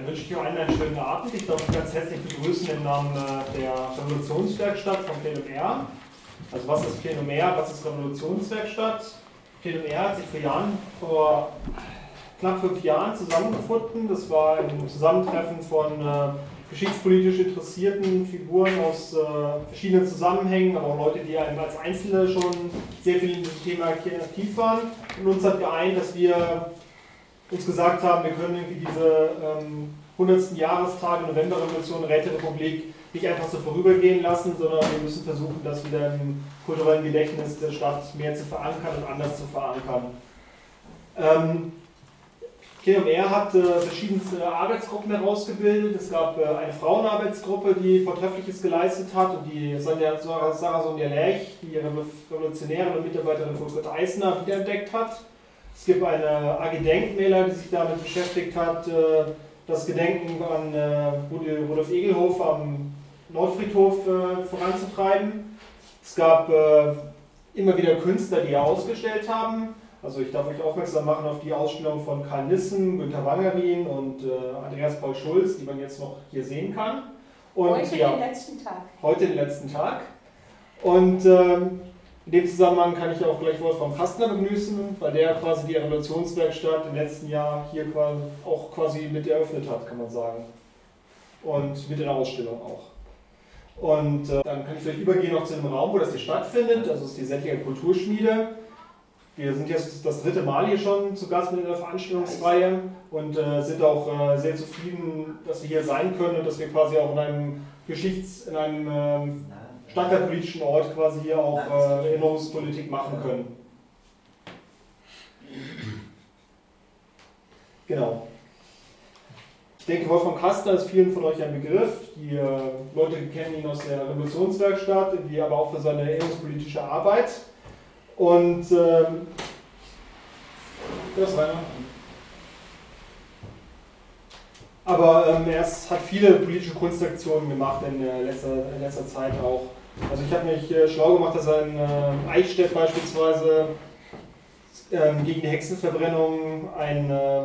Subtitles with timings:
[0.00, 1.34] dann wünsche ich euch allen einen schönen Abend.
[1.34, 5.86] Ich darf euch ganz herzlich begrüßen im Namen äh, der Revolutionswerkstatt von PNR.
[6.50, 9.04] Also was ist PNR, was ist Revolutionswerkstatt?
[9.62, 11.52] PNR hat sich vor Jahren, vor
[12.38, 14.08] knapp fünf Jahren zusammengefunden.
[14.08, 16.30] Das war ein Zusammentreffen von äh,
[16.70, 22.70] geschichtspolitisch interessierten Figuren aus äh, verschiedenen Zusammenhängen, aber auch Leute, die als Einzelne schon
[23.02, 24.80] sehr viel in diesem Thema aktiv waren.
[25.22, 26.70] Und uns hat geeint, dass wir
[27.50, 30.56] uns gesagt haben, wir können irgendwie diese ähm, 100.
[30.56, 36.44] Jahrestag Novemberrevolution Räterepublik nicht einfach so vorübergehen lassen, sondern wir müssen versuchen, das wieder im
[36.64, 40.14] kulturellen Gedächtnis der Stadt mehr zu verankern und anders zu verankern.
[41.16, 41.72] Ähm,
[42.84, 46.00] KMR hat äh, verschiedenste Arbeitsgruppen herausgebildet.
[46.00, 51.76] Es gab äh, eine Frauenarbeitsgruppe, die Vortreffliches geleistet hat und die Sarah Sonja Lerch, die
[51.76, 55.20] Revolutionärin und Mitarbeiterin von Kurt Eisner, wiederentdeckt hat.
[55.80, 59.32] Es gibt eine AG Denkmäler, die sich damit beschäftigt hat, äh,
[59.66, 62.92] das Gedenken an äh, Rudolf Egelhof am
[63.30, 65.58] Nordfriedhof äh, voranzutreiben.
[66.02, 66.50] Es gab
[67.54, 69.74] immer wieder Künstler, die ausgestellt haben.
[70.02, 74.22] Also ich darf euch aufmerksam machen auf die Ausstellung von Karl Nissen, Günter Wangerin und
[74.64, 77.12] Andreas Paul Schulz, die man jetzt noch hier sehen kann.
[77.54, 78.82] Und, heute ja, den letzten Tag.
[79.02, 80.00] Heute den letzten Tag.
[80.82, 81.80] Und ähm,
[82.30, 86.86] in dem Zusammenhang kann ich auch gleich Wolfram Kastner begrüßen, weil der quasi die Revolutionswerkstatt
[86.88, 87.86] im letzten Jahr hier
[88.44, 90.44] auch quasi mit eröffnet hat, kann man sagen.
[91.42, 92.82] Und mit der Ausstellung auch.
[93.82, 96.86] Und äh, dann kann ich vielleicht übergehen noch zu dem Raum, wo das hier stattfindet.
[96.86, 98.50] Das ist die Sättinger Kulturschmiede.
[99.36, 102.78] Wir sind jetzt das dritte Mal hier schon zu Gast mit der Veranstaltungsreihe
[103.10, 106.68] und äh, sind auch äh, sehr zufrieden, dass wir hier sein können und dass wir
[106.68, 109.46] quasi auch in einem Geschichts-, in einem ähm,
[109.92, 113.56] stadtpolitischen Ort quasi hier auch äh, Erinnerungspolitik machen können.
[117.86, 118.28] Genau.
[119.80, 121.90] Ich denke, Wolfram Kastner ist vielen von euch ein Begriff.
[122.14, 122.60] Die äh,
[122.94, 127.30] Leute kennen ihn aus der Revolutionswerkstatt, wie aber auch für seine erinnerungspolitische Arbeit.
[128.16, 129.26] Und ähm,
[131.16, 131.54] das Rainer.
[134.84, 139.62] Aber ähm, er hat viele politische Kunstaktionen gemacht in, äh, letzter, in letzter Zeit auch.
[140.10, 143.68] Also ich habe mich äh, schlau gemacht, dass er in äh, Eichstätt beispielsweise
[144.92, 147.40] ähm, gegen die Hexenverbrennung ein, äh,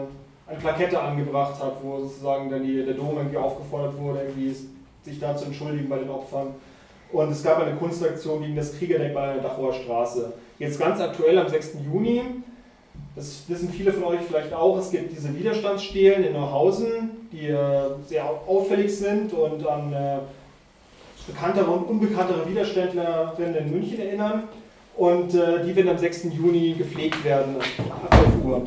[0.47, 4.55] eine Plakette angebracht hat, wo sozusagen dann die, der Dom irgendwie aufgefordert wurde, irgendwie
[5.03, 6.47] sich da zu entschuldigen bei den Opfern.
[7.11, 10.33] Und es gab eine Kunstaktion gegen das Kriegerdenkmal an der Dachauer Straße.
[10.57, 11.77] Jetzt ganz aktuell am 6.
[11.85, 12.21] Juni,
[13.15, 17.89] das wissen viele von euch vielleicht auch, es gibt diese Widerstandsstelen in Neuhausen, die äh,
[18.07, 20.17] sehr auffällig sind und an äh,
[21.27, 24.43] bekanntere und unbekanntere Widerständlerinnen in München erinnern.
[24.97, 26.25] Und äh, die werden am 6.
[26.31, 27.57] Juni gepflegt werden,
[28.09, 28.63] ab 11 Uhr.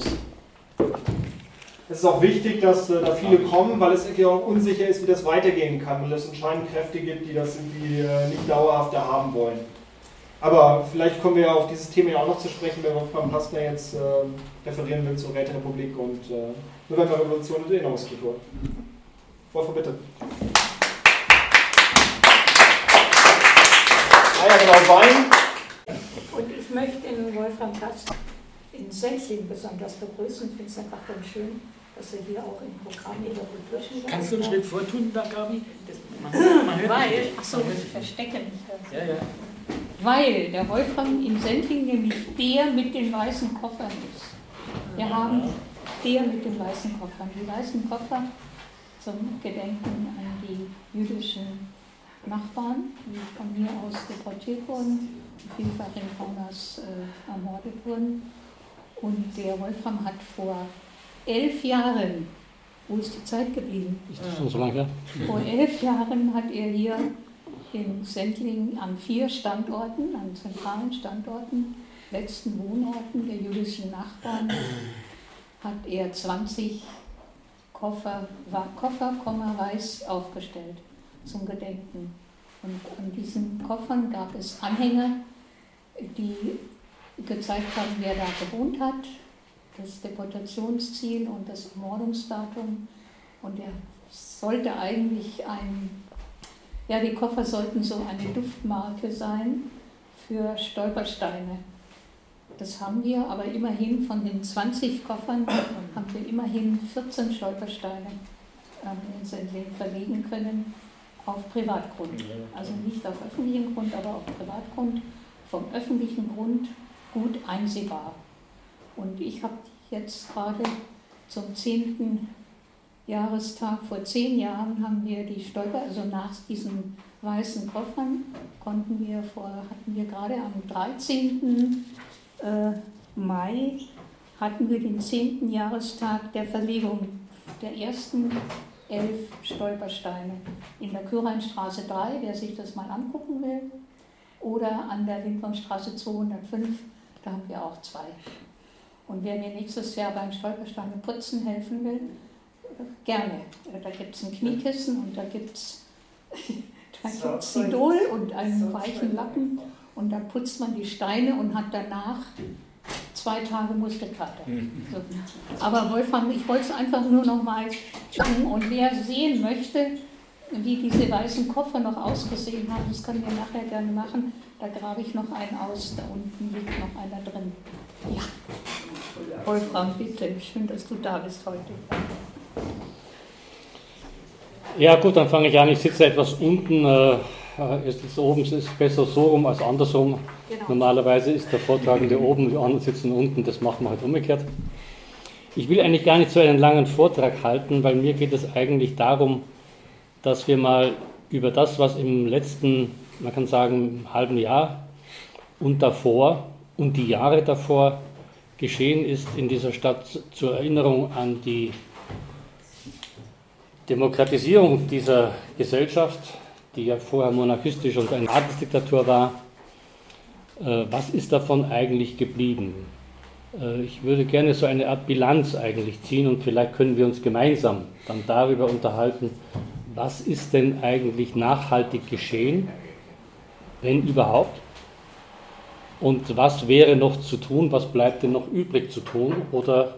[1.91, 5.07] Es ist auch wichtig, dass äh, da viele kommen, weil es auch unsicher ist, wie
[5.07, 9.33] das weitergehen kann, weil es anscheinend Kräfte gibt, die das irgendwie äh, nicht dauerhaft haben
[9.33, 9.61] wollen.
[10.41, 13.33] Aber vielleicht kommen wir ja auf dieses Thema ja auch noch zu sprechen, wenn Wolfgang
[13.33, 13.99] Pastner jetzt äh,
[14.69, 16.53] referieren will zur Räterepublik und äh,
[16.89, 18.37] Novemberrevolution und Erinnerungskultur.
[19.53, 19.95] Wolfgang, bitte.
[24.49, 25.31] Ja, genau, Wein.
[26.33, 28.05] Und ich möchte den Wolfram Katz
[28.73, 30.51] in Senzling besonders begrüßen.
[30.51, 31.61] Ich finde es einfach ganz schön,
[31.95, 35.63] dass er hier auch im Programm über Kulturschule Kannst du einen Schritt vortun, da, Gabi?
[35.87, 38.93] Das, man, man hört Weil, achso, ich verstecke mich.
[38.93, 39.17] Ja, ja.
[40.01, 44.97] Weil der Wolfram in Sendling nämlich der mit den weißen Koffern ist.
[44.97, 45.43] Wir haben
[46.05, 47.31] der mit den weißen Koffern.
[47.35, 48.23] Die weißen Koffer
[49.05, 51.68] zum Gedenken an die jüdischen
[52.27, 55.23] Nachbarn, die von mir aus deportiert wurden,
[55.57, 58.31] vielfach in Kaunas äh, ermordet wurden.
[59.01, 60.67] Und der Wolfram hat vor
[61.25, 62.27] elf Jahren,
[62.89, 64.01] wo ist die Zeit geblieben?
[64.11, 64.89] Ist das schon so lange?
[65.27, 66.97] Vor elf Jahren hat er hier
[67.73, 71.75] in Sendling an vier Standorten, an zentralen Standorten,
[72.11, 74.51] letzten Wohnorten der jüdischen Nachbarn,
[75.63, 76.83] hat er 20
[77.73, 78.27] Koffer,
[78.75, 79.15] Koffer,
[79.59, 80.79] Reis aufgestellt
[81.29, 82.15] zum Gedenken.
[82.63, 85.19] Und an diesen Koffern gab es Anhänger,
[86.01, 86.59] die
[87.25, 89.05] gezeigt haben, wer da gewohnt hat,
[89.77, 92.89] das Deportationsziel und das Ermordungsdatum.
[93.43, 93.73] Und er
[94.11, 95.91] sollte eigentlich ein,
[96.89, 99.65] ja, die Koffer sollten so eine Duftmarke sein
[100.27, 101.59] für Stolpersteine.
[102.59, 108.11] Das haben wir, aber immerhin von den 20 Koffern haben wir immerhin 14 Stolpersteine
[108.85, 110.75] ähm, in Sendling verlegen können
[111.29, 112.25] auf Privatgrund.
[112.55, 115.03] Also nicht auf öffentlichem Grund, aber auf Privatgrund,
[115.51, 116.69] vom öffentlichen Grund
[117.13, 118.15] gut einsehbar.
[118.97, 119.55] Und ich habe
[119.91, 120.63] jetzt gerade
[121.29, 122.29] zum 10.
[123.07, 128.25] Jahrestag vor zehn Jahren haben wir die Stolper, also nach diesen weißen Koffern,
[128.61, 131.85] konnten wir vor, hatten wir gerade am 13.
[132.39, 132.73] Äh,
[133.17, 133.79] Mai
[134.39, 135.51] hatten wir den 10.
[135.51, 137.09] Jahrestag der Verlegung
[137.63, 138.31] der ersten
[138.89, 140.35] elf Stolpersteine
[140.81, 143.71] in der Küreinstraße 3, wer sich das mal angucken will,
[144.41, 146.79] oder an der Lindwurmstraße 205,
[147.25, 148.07] da haben wir auch zwei.
[149.07, 152.01] Und wer mir nächstes Jahr beim Stolpersteine putzen helfen will,
[153.05, 153.41] gerne.
[153.83, 155.85] Da gibt es ein Kniekissen und da gibt es
[157.03, 159.59] da gibt's Sidol und einen weichen Lappen
[159.95, 162.21] und da putzt man die Steine und hat danach
[163.29, 164.45] zwei Tage Muskelkater.
[164.93, 165.65] So.
[165.65, 167.67] Aber Wolfgang, ich wollte es einfach nur noch mal
[168.11, 169.91] sagen und wer sehen möchte,
[170.51, 174.33] wie diese weißen Koffer noch ausgesehen haben, das können wir nachher gerne machen.
[174.59, 177.53] Da grabe ich noch einen aus, da unten liegt noch einer drin.
[178.15, 178.23] Ja.
[179.45, 181.73] Wolfram, bitte, schön, dass du da bist heute.
[184.79, 185.69] Ja gut, dann fange ich an.
[185.69, 186.85] Ich sitze etwas unten.
[186.85, 187.17] Äh,
[187.87, 190.19] ist jetzt oben ist besser so rum als andersrum.
[190.49, 190.65] Genau.
[190.69, 193.45] Normalerweise ist der Vortragende oben, die anderen sitzen unten.
[193.45, 194.45] Das machen wir halt umgekehrt.
[195.57, 198.95] Ich will eigentlich gar nicht so einen langen Vortrag halten, weil mir geht es eigentlich
[198.95, 199.43] darum,
[200.23, 200.93] dass wir mal
[201.31, 204.85] über das, was im letzten, man kann sagen, halben Jahr
[205.59, 206.47] und davor
[206.77, 207.99] und die Jahre davor
[208.57, 211.73] geschehen ist in dieser Stadt zur Erinnerung an die
[213.89, 216.19] Demokratisierung dieser Gesellschaft,
[216.79, 219.33] die ja vorher monarchistisch und eine Adelsdiktatur war,
[220.61, 222.87] äh, was ist davon eigentlich geblieben?
[223.61, 227.21] Äh, ich würde gerne so eine Art Bilanz eigentlich ziehen und vielleicht können wir uns
[227.21, 229.31] gemeinsam dann darüber unterhalten,
[229.97, 232.69] was ist denn eigentlich nachhaltig geschehen,
[233.83, 234.61] wenn überhaupt?
[236.01, 239.43] Und was wäre noch zu tun, was bleibt denn noch übrig zu tun?
[239.51, 239.97] Oder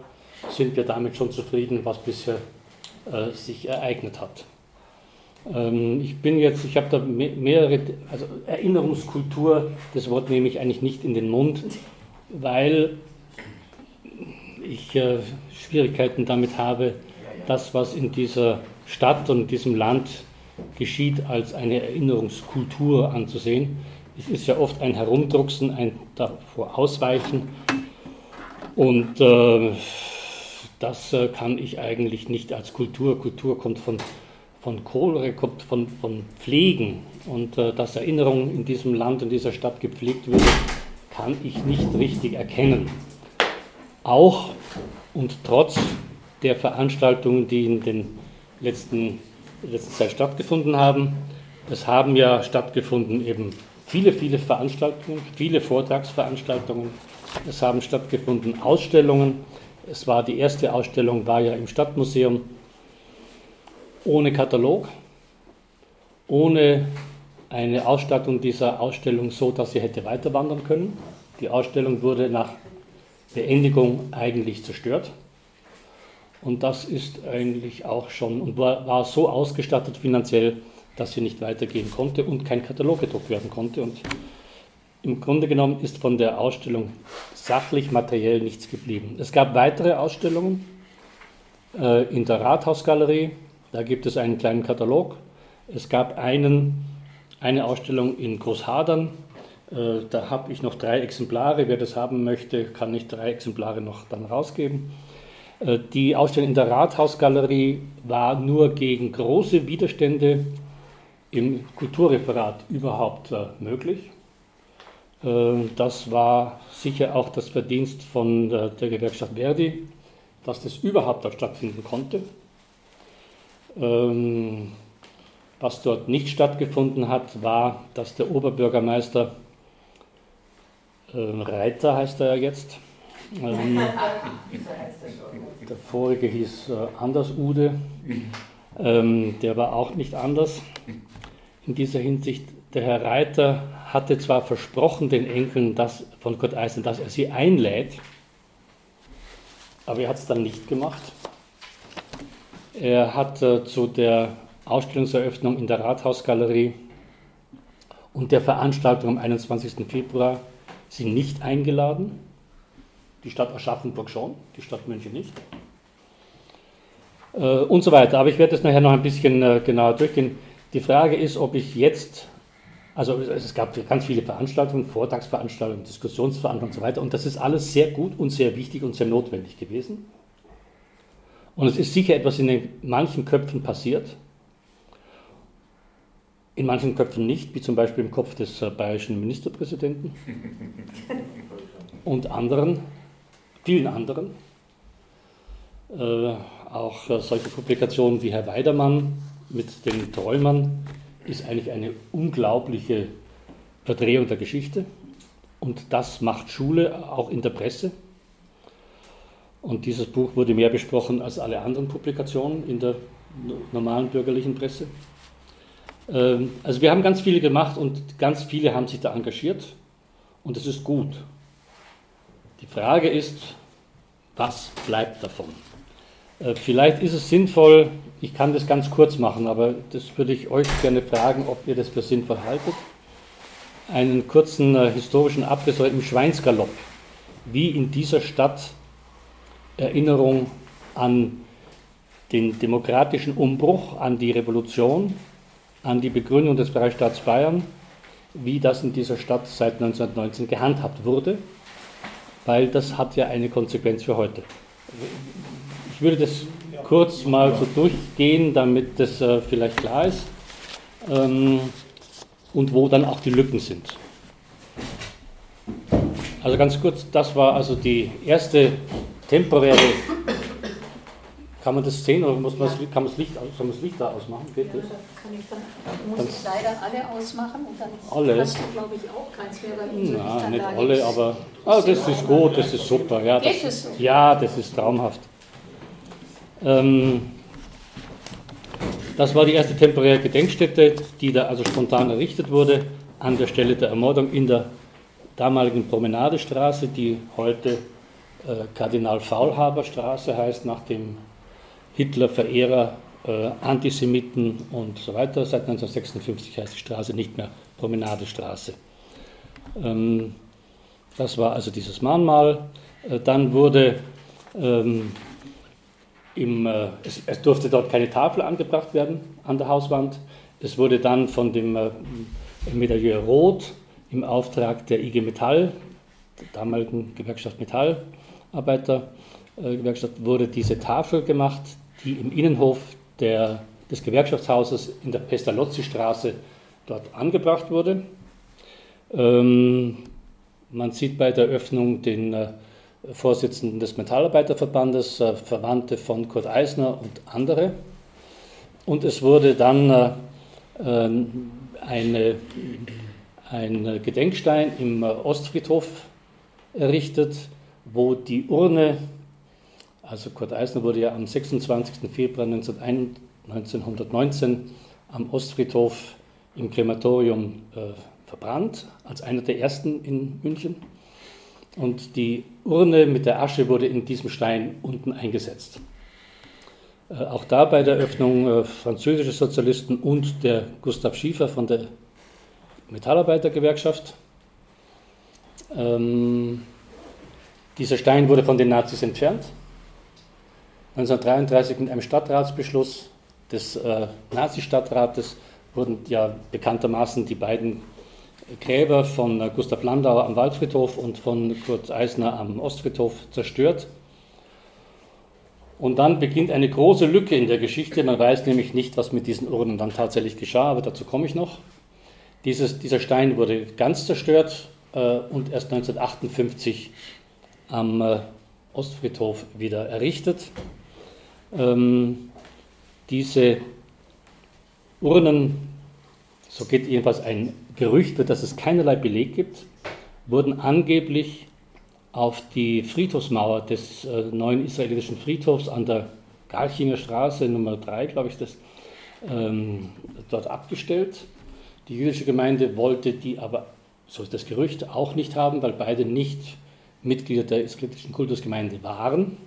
[0.49, 2.37] sind wir damit schon zufrieden, was bisher
[3.11, 4.45] äh, sich ereignet hat.
[5.53, 7.79] Ähm, ich bin jetzt, ich habe da mehrere,
[8.11, 11.63] also Erinnerungskultur, das Wort nehme ich eigentlich nicht in den Mund,
[12.29, 12.97] weil
[14.63, 15.19] ich äh,
[15.53, 16.93] Schwierigkeiten damit habe,
[17.47, 20.09] das, was in dieser Stadt und in diesem Land
[20.77, 23.77] geschieht, als eine Erinnerungskultur anzusehen.
[24.17, 27.47] Es ist ja oft ein Herumdrucksen, ein davor Ausweichen
[28.75, 29.71] und äh,
[30.79, 33.19] das äh, kann ich eigentlich nicht als Kultur.
[33.19, 33.97] Kultur kommt von,
[34.61, 36.99] von Kohle, kommt von, von Pflegen.
[37.25, 40.41] Und äh, dass Erinnerung in diesem Land, in dieser Stadt gepflegt wird,
[41.15, 42.89] kann ich nicht richtig erkennen.
[44.03, 44.49] Auch
[45.13, 45.79] und trotz
[46.41, 48.19] der Veranstaltungen, die in den
[48.61, 49.19] letzten
[49.69, 51.13] letzten Zeit stattgefunden haben.
[51.69, 53.51] Es haben ja stattgefunden eben
[53.85, 56.89] viele, viele Veranstaltungen, viele Vortragsveranstaltungen.
[57.47, 59.45] Es haben stattgefunden Ausstellungen.
[59.89, 62.41] Es war die erste Ausstellung, war ja im Stadtmuseum
[64.05, 64.87] ohne Katalog,
[66.27, 66.87] ohne
[67.49, 70.97] eine Ausstattung dieser Ausstellung so, dass sie hätte weiter wandern können.
[71.39, 72.49] Die Ausstellung wurde nach
[73.33, 75.11] Beendigung eigentlich zerstört.
[76.41, 80.57] Und das ist eigentlich auch schon und war, war so ausgestattet finanziell,
[80.95, 83.83] dass sie nicht weitergehen konnte und kein Katalog gedruckt werden konnte.
[83.83, 83.99] Und
[85.03, 86.91] im Grunde genommen ist von der Ausstellung
[87.33, 89.17] sachlich, materiell nichts geblieben.
[89.19, 90.65] Es gab weitere Ausstellungen
[91.79, 93.31] äh, in der Rathausgalerie,
[93.71, 95.17] da gibt es einen kleinen Katalog.
[95.73, 96.85] Es gab einen,
[97.39, 99.09] eine Ausstellung in Großhadern,
[99.71, 101.67] äh, da habe ich noch drei Exemplare.
[101.67, 104.91] Wer das haben möchte, kann ich drei Exemplare noch dann rausgeben.
[105.59, 110.45] Äh, die Ausstellung in der Rathausgalerie war nur gegen große Widerstände
[111.31, 113.99] im Kulturreferat überhaupt äh, möglich.
[115.75, 119.87] Das war sicher auch das Verdienst von der, Gewerkschaft Verdi,
[120.43, 122.23] dass das überhaupt stattfinden konnte.
[123.77, 124.71] Ähm,
[125.59, 129.35] was dort nicht stattgefunden hat, war, dass der Oberbürgermeister
[131.13, 132.77] äh, Reiter heißt er ja jetzt.
[133.41, 133.79] Ähm,
[135.69, 137.75] der vorige hieß äh, Anders Ude.
[138.79, 140.61] Ähm, der war auch nicht anders
[141.67, 142.45] in dieser Hinsicht.
[142.73, 147.29] Der Herr Reiter hatte zwar versprochen den Enkeln das, von Gott Eisen, dass er sie
[147.29, 147.97] einlädt,
[149.85, 151.01] aber er hat es dann nicht gemacht.
[152.81, 154.29] Er hat äh, zu der
[154.65, 156.73] Ausstellungseröffnung in der Rathausgalerie
[158.11, 159.85] und der Veranstaltung am 21.
[159.87, 160.39] Februar
[160.89, 162.19] sie nicht eingeladen.
[163.23, 165.31] Die Stadt Aschaffenburg schon, die Stadt München nicht.
[167.33, 168.17] Äh, und so weiter.
[168.17, 170.39] Aber ich werde das nachher noch ein bisschen äh, genauer durchgehen.
[170.73, 172.29] Die Frage ist, ob ich jetzt
[172.95, 177.01] also es gab ganz viele Veranstaltungen, Vortragsveranstaltungen, Diskussionsveranstaltungen und so weiter.
[177.01, 180.05] Und das ist alles sehr gut und sehr wichtig und sehr notwendig gewesen.
[181.61, 184.17] Und es ist sicher etwas in den manchen Köpfen passiert,
[186.55, 190.11] in manchen Köpfen nicht, wie zum Beispiel im Kopf des äh, bayerischen Ministerpräsidenten
[192.03, 192.79] und anderen,
[193.63, 194.31] vielen anderen.
[195.95, 196.33] Äh,
[196.71, 199.13] auch äh, solche Publikationen wie Herr Weidermann
[199.49, 200.83] mit den Träumern
[201.25, 203.09] ist eigentlich eine unglaubliche
[203.85, 204.85] Verdrehung der Geschichte.
[205.59, 207.91] Und das macht Schule auch in der Presse.
[209.61, 212.95] Und dieses Buch wurde mehr besprochen als alle anderen Publikationen in der
[213.71, 214.87] normalen bürgerlichen Presse.
[216.09, 219.75] Ähm, also wir haben ganz viele gemacht und ganz viele haben sich da engagiert
[220.43, 221.23] und es ist gut.
[222.61, 223.55] Die Frage ist,
[224.35, 225.49] was bleibt davon?
[226.39, 227.89] Äh, vielleicht ist es sinnvoll,
[228.19, 231.75] ich kann das ganz kurz machen, aber das würde ich euch gerne fragen, ob ihr
[231.75, 232.73] das für sinnvoll haltet.
[233.91, 236.69] Einen kurzen äh, historischen Abriss im Schweinsgalopp,
[237.45, 238.71] wie in dieser Stadt
[239.81, 240.45] Erinnerung
[240.95, 241.41] an
[242.31, 245.13] den demokratischen Umbruch, an die Revolution,
[245.83, 247.63] an die Begründung des Freistaats Bayern,
[248.33, 251.37] wie das in dieser Stadt seit 1919 gehandhabt wurde,
[252.45, 254.43] weil das hat ja eine Konsequenz für heute.
[255.93, 256.45] Ich würde das
[256.83, 260.23] kurz mal so durchgehen, damit das äh, vielleicht klar ist
[261.09, 261.59] ähm,
[262.53, 263.95] und wo dann auch die Lücken sind.
[266.43, 268.71] Also ganz kurz, das war also die erste
[269.31, 269.77] temporäre
[271.63, 272.75] kann man das sehen oder muss man ja.
[272.91, 274.45] kann man das Licht, soll man das Licht da ausmachen?
[274.55, 274.89] Geht ja, das?
[274.89, 278.41] Kann ich dann, muss ich leider alle ausmachen und dann alle.
[278.41, 282.27] hast du, glaube ich, auch keins mehr, weil Na, nicht alle, aber ah, das ist
[282.27, 283.21] gut, das ist super.
[283.23, 285.21] Ja, das, ist, ja, das ist traumhaft.
[286.63, 287.31] Ähm,
[289.15, 292.85] das war die erste temporäre Gedenkstätte, die da also spontan errichtet wurde,
[293.19, 294.65] an der Stelle der Ermordung in der
[295.35, 297.77] damaligen Promenadestraße, die heute
[298.47, 301.17] äh, Kardinal Faulhaber Straße heißt, nach dem
[301.95, 302.93] Hitler-Verehrer,
[303.25, 305.45] äh, Antisemiten und so weiter.
[305.45, 308.73] Seit 1956 heißt die Straße nicht mehr Promenadestraße.
[309.83, 310.35] Ähm,
[311.17, 312.69] das war also dieses Mahnmal.
[313.07, 313.99] Äh, dann wurde
[314.59, 315.11] ähm,
[316.35, 316.65] im,
[317.03, 320.17] es, es, durfte dort keine Tafel angebracht werden an der Hauswand.
[320.61, 321.89] Es wurde dann von dem äh,
[322.73, 323.73] Medailleur Roth
[324.11, 325.71] im Auftrag der IG Metall,
[326.39, 328.03] der damaligen Gewerkschaft Metallarbeiter,
[328.53, 331.61] äh, Gewerkschaft, wurde diese Tafel gemacht,
[332.03, 332.79] die im Innenhof
[333.19, 336.33] der, des Gewerkschaftshauses in der Pestalozzi-Straße
[336.87, 338.03] dort angebracht wurde.
[339.13, 339.97] Ähm,
[340.71, 342.47] man sieht bei der Öffnung den äh,
[343.13, 347.73] Vorsitzenden des Metallarbeiterverbandes, äh, Verwandte von Kurt Eisner und andere.
[348.85, 350.09] Und es wurde dann äh,
[350.83, 352.35] ähm, eine,
[353.49, 355.87] ein Gedenkstein im äh, Ostfriedhof
[356.73, 357.35] errichtet,
[357.85, 358.97] wo die Urne
[360.11, 362.11] also Kurt Eisner wurde ja am 26.
[362.11, 364.71] Februar 1919
[365.09, 366.15] am Ostfriedhof
[366.57, 367.93] im Krematorium äh,
[368.25, 370.75] verbrannt, als einer der ersten in München.
[371.77, 375.79] Und die Urne mit der Asche wurde in diesem Stein unten eingesetzt.
[377.09, 381.87] Äh, auch da bei der Eröffnung äh, französische Sozialisten und der Gustav Schiefer von der
[382.89, 384.13] Metallarbeitergewerkschaft.
[385.73, 386.63] Ähm,
[387.81, 389.43] dieser Stein wurde von den Nazis entfernt
[390.95, 393.09] 1933 mit einem Stadtratsbeschluss
[393.51, 395.35] des äh, Nazi-Stadtrates
[395.73, 397.81] wurden ja bekanntermaßen die beiden
[398.59, 403.87] Gräber von äh, Gustav Landauer am Waldfriedhof und von Kurt Eisner am Ostfriedhof zerstört.
[405.79, 408.03] Und dann beginnt eine große Lücke in der Geschichte.
[408.03, 411.33] Man weiß nämlich nicht, was mit diesen Urnen dann tatsächlich geschah, aber dazu komme ich
[411.33, 411.57] noch.
[412.45, 416.91] Dieses, dieser Stein wurde ganz zerstört äh, und erst 1958
[417.71, 418.19] am äh,
[418.73, 420.51] Ostfriedhof wieder errichtet.
[421.57, 422.29] Ähm,
[423.09, 423.57] diese
[425.01, 425.57] Urnen,
[426.47, 429.63] so geht jedenfalls ein Gerücht, für das es keinerlei Beleg gibt,
[430.27, 431.47] wurden angeblich
[432.11, 436.07] auf die Friedhofsmauer des äh, neuen israelitischen Friedhofs an der
[436.49, 438.57] Garchinger Straße Nummer 3, glaube ich, das,
[439.29, 439.89] ähm,
[440.29, 441.21] dort abgestellt.
[441.87, 443.67] Die jüdische Gemeinde wollte die aber,
[444.07, 446.39] so ist das Gerücht, auch nicht haben, weil beide nicht
[447.03, 449.37] Mitglieder der israelitischen Kultusgemeinde waren.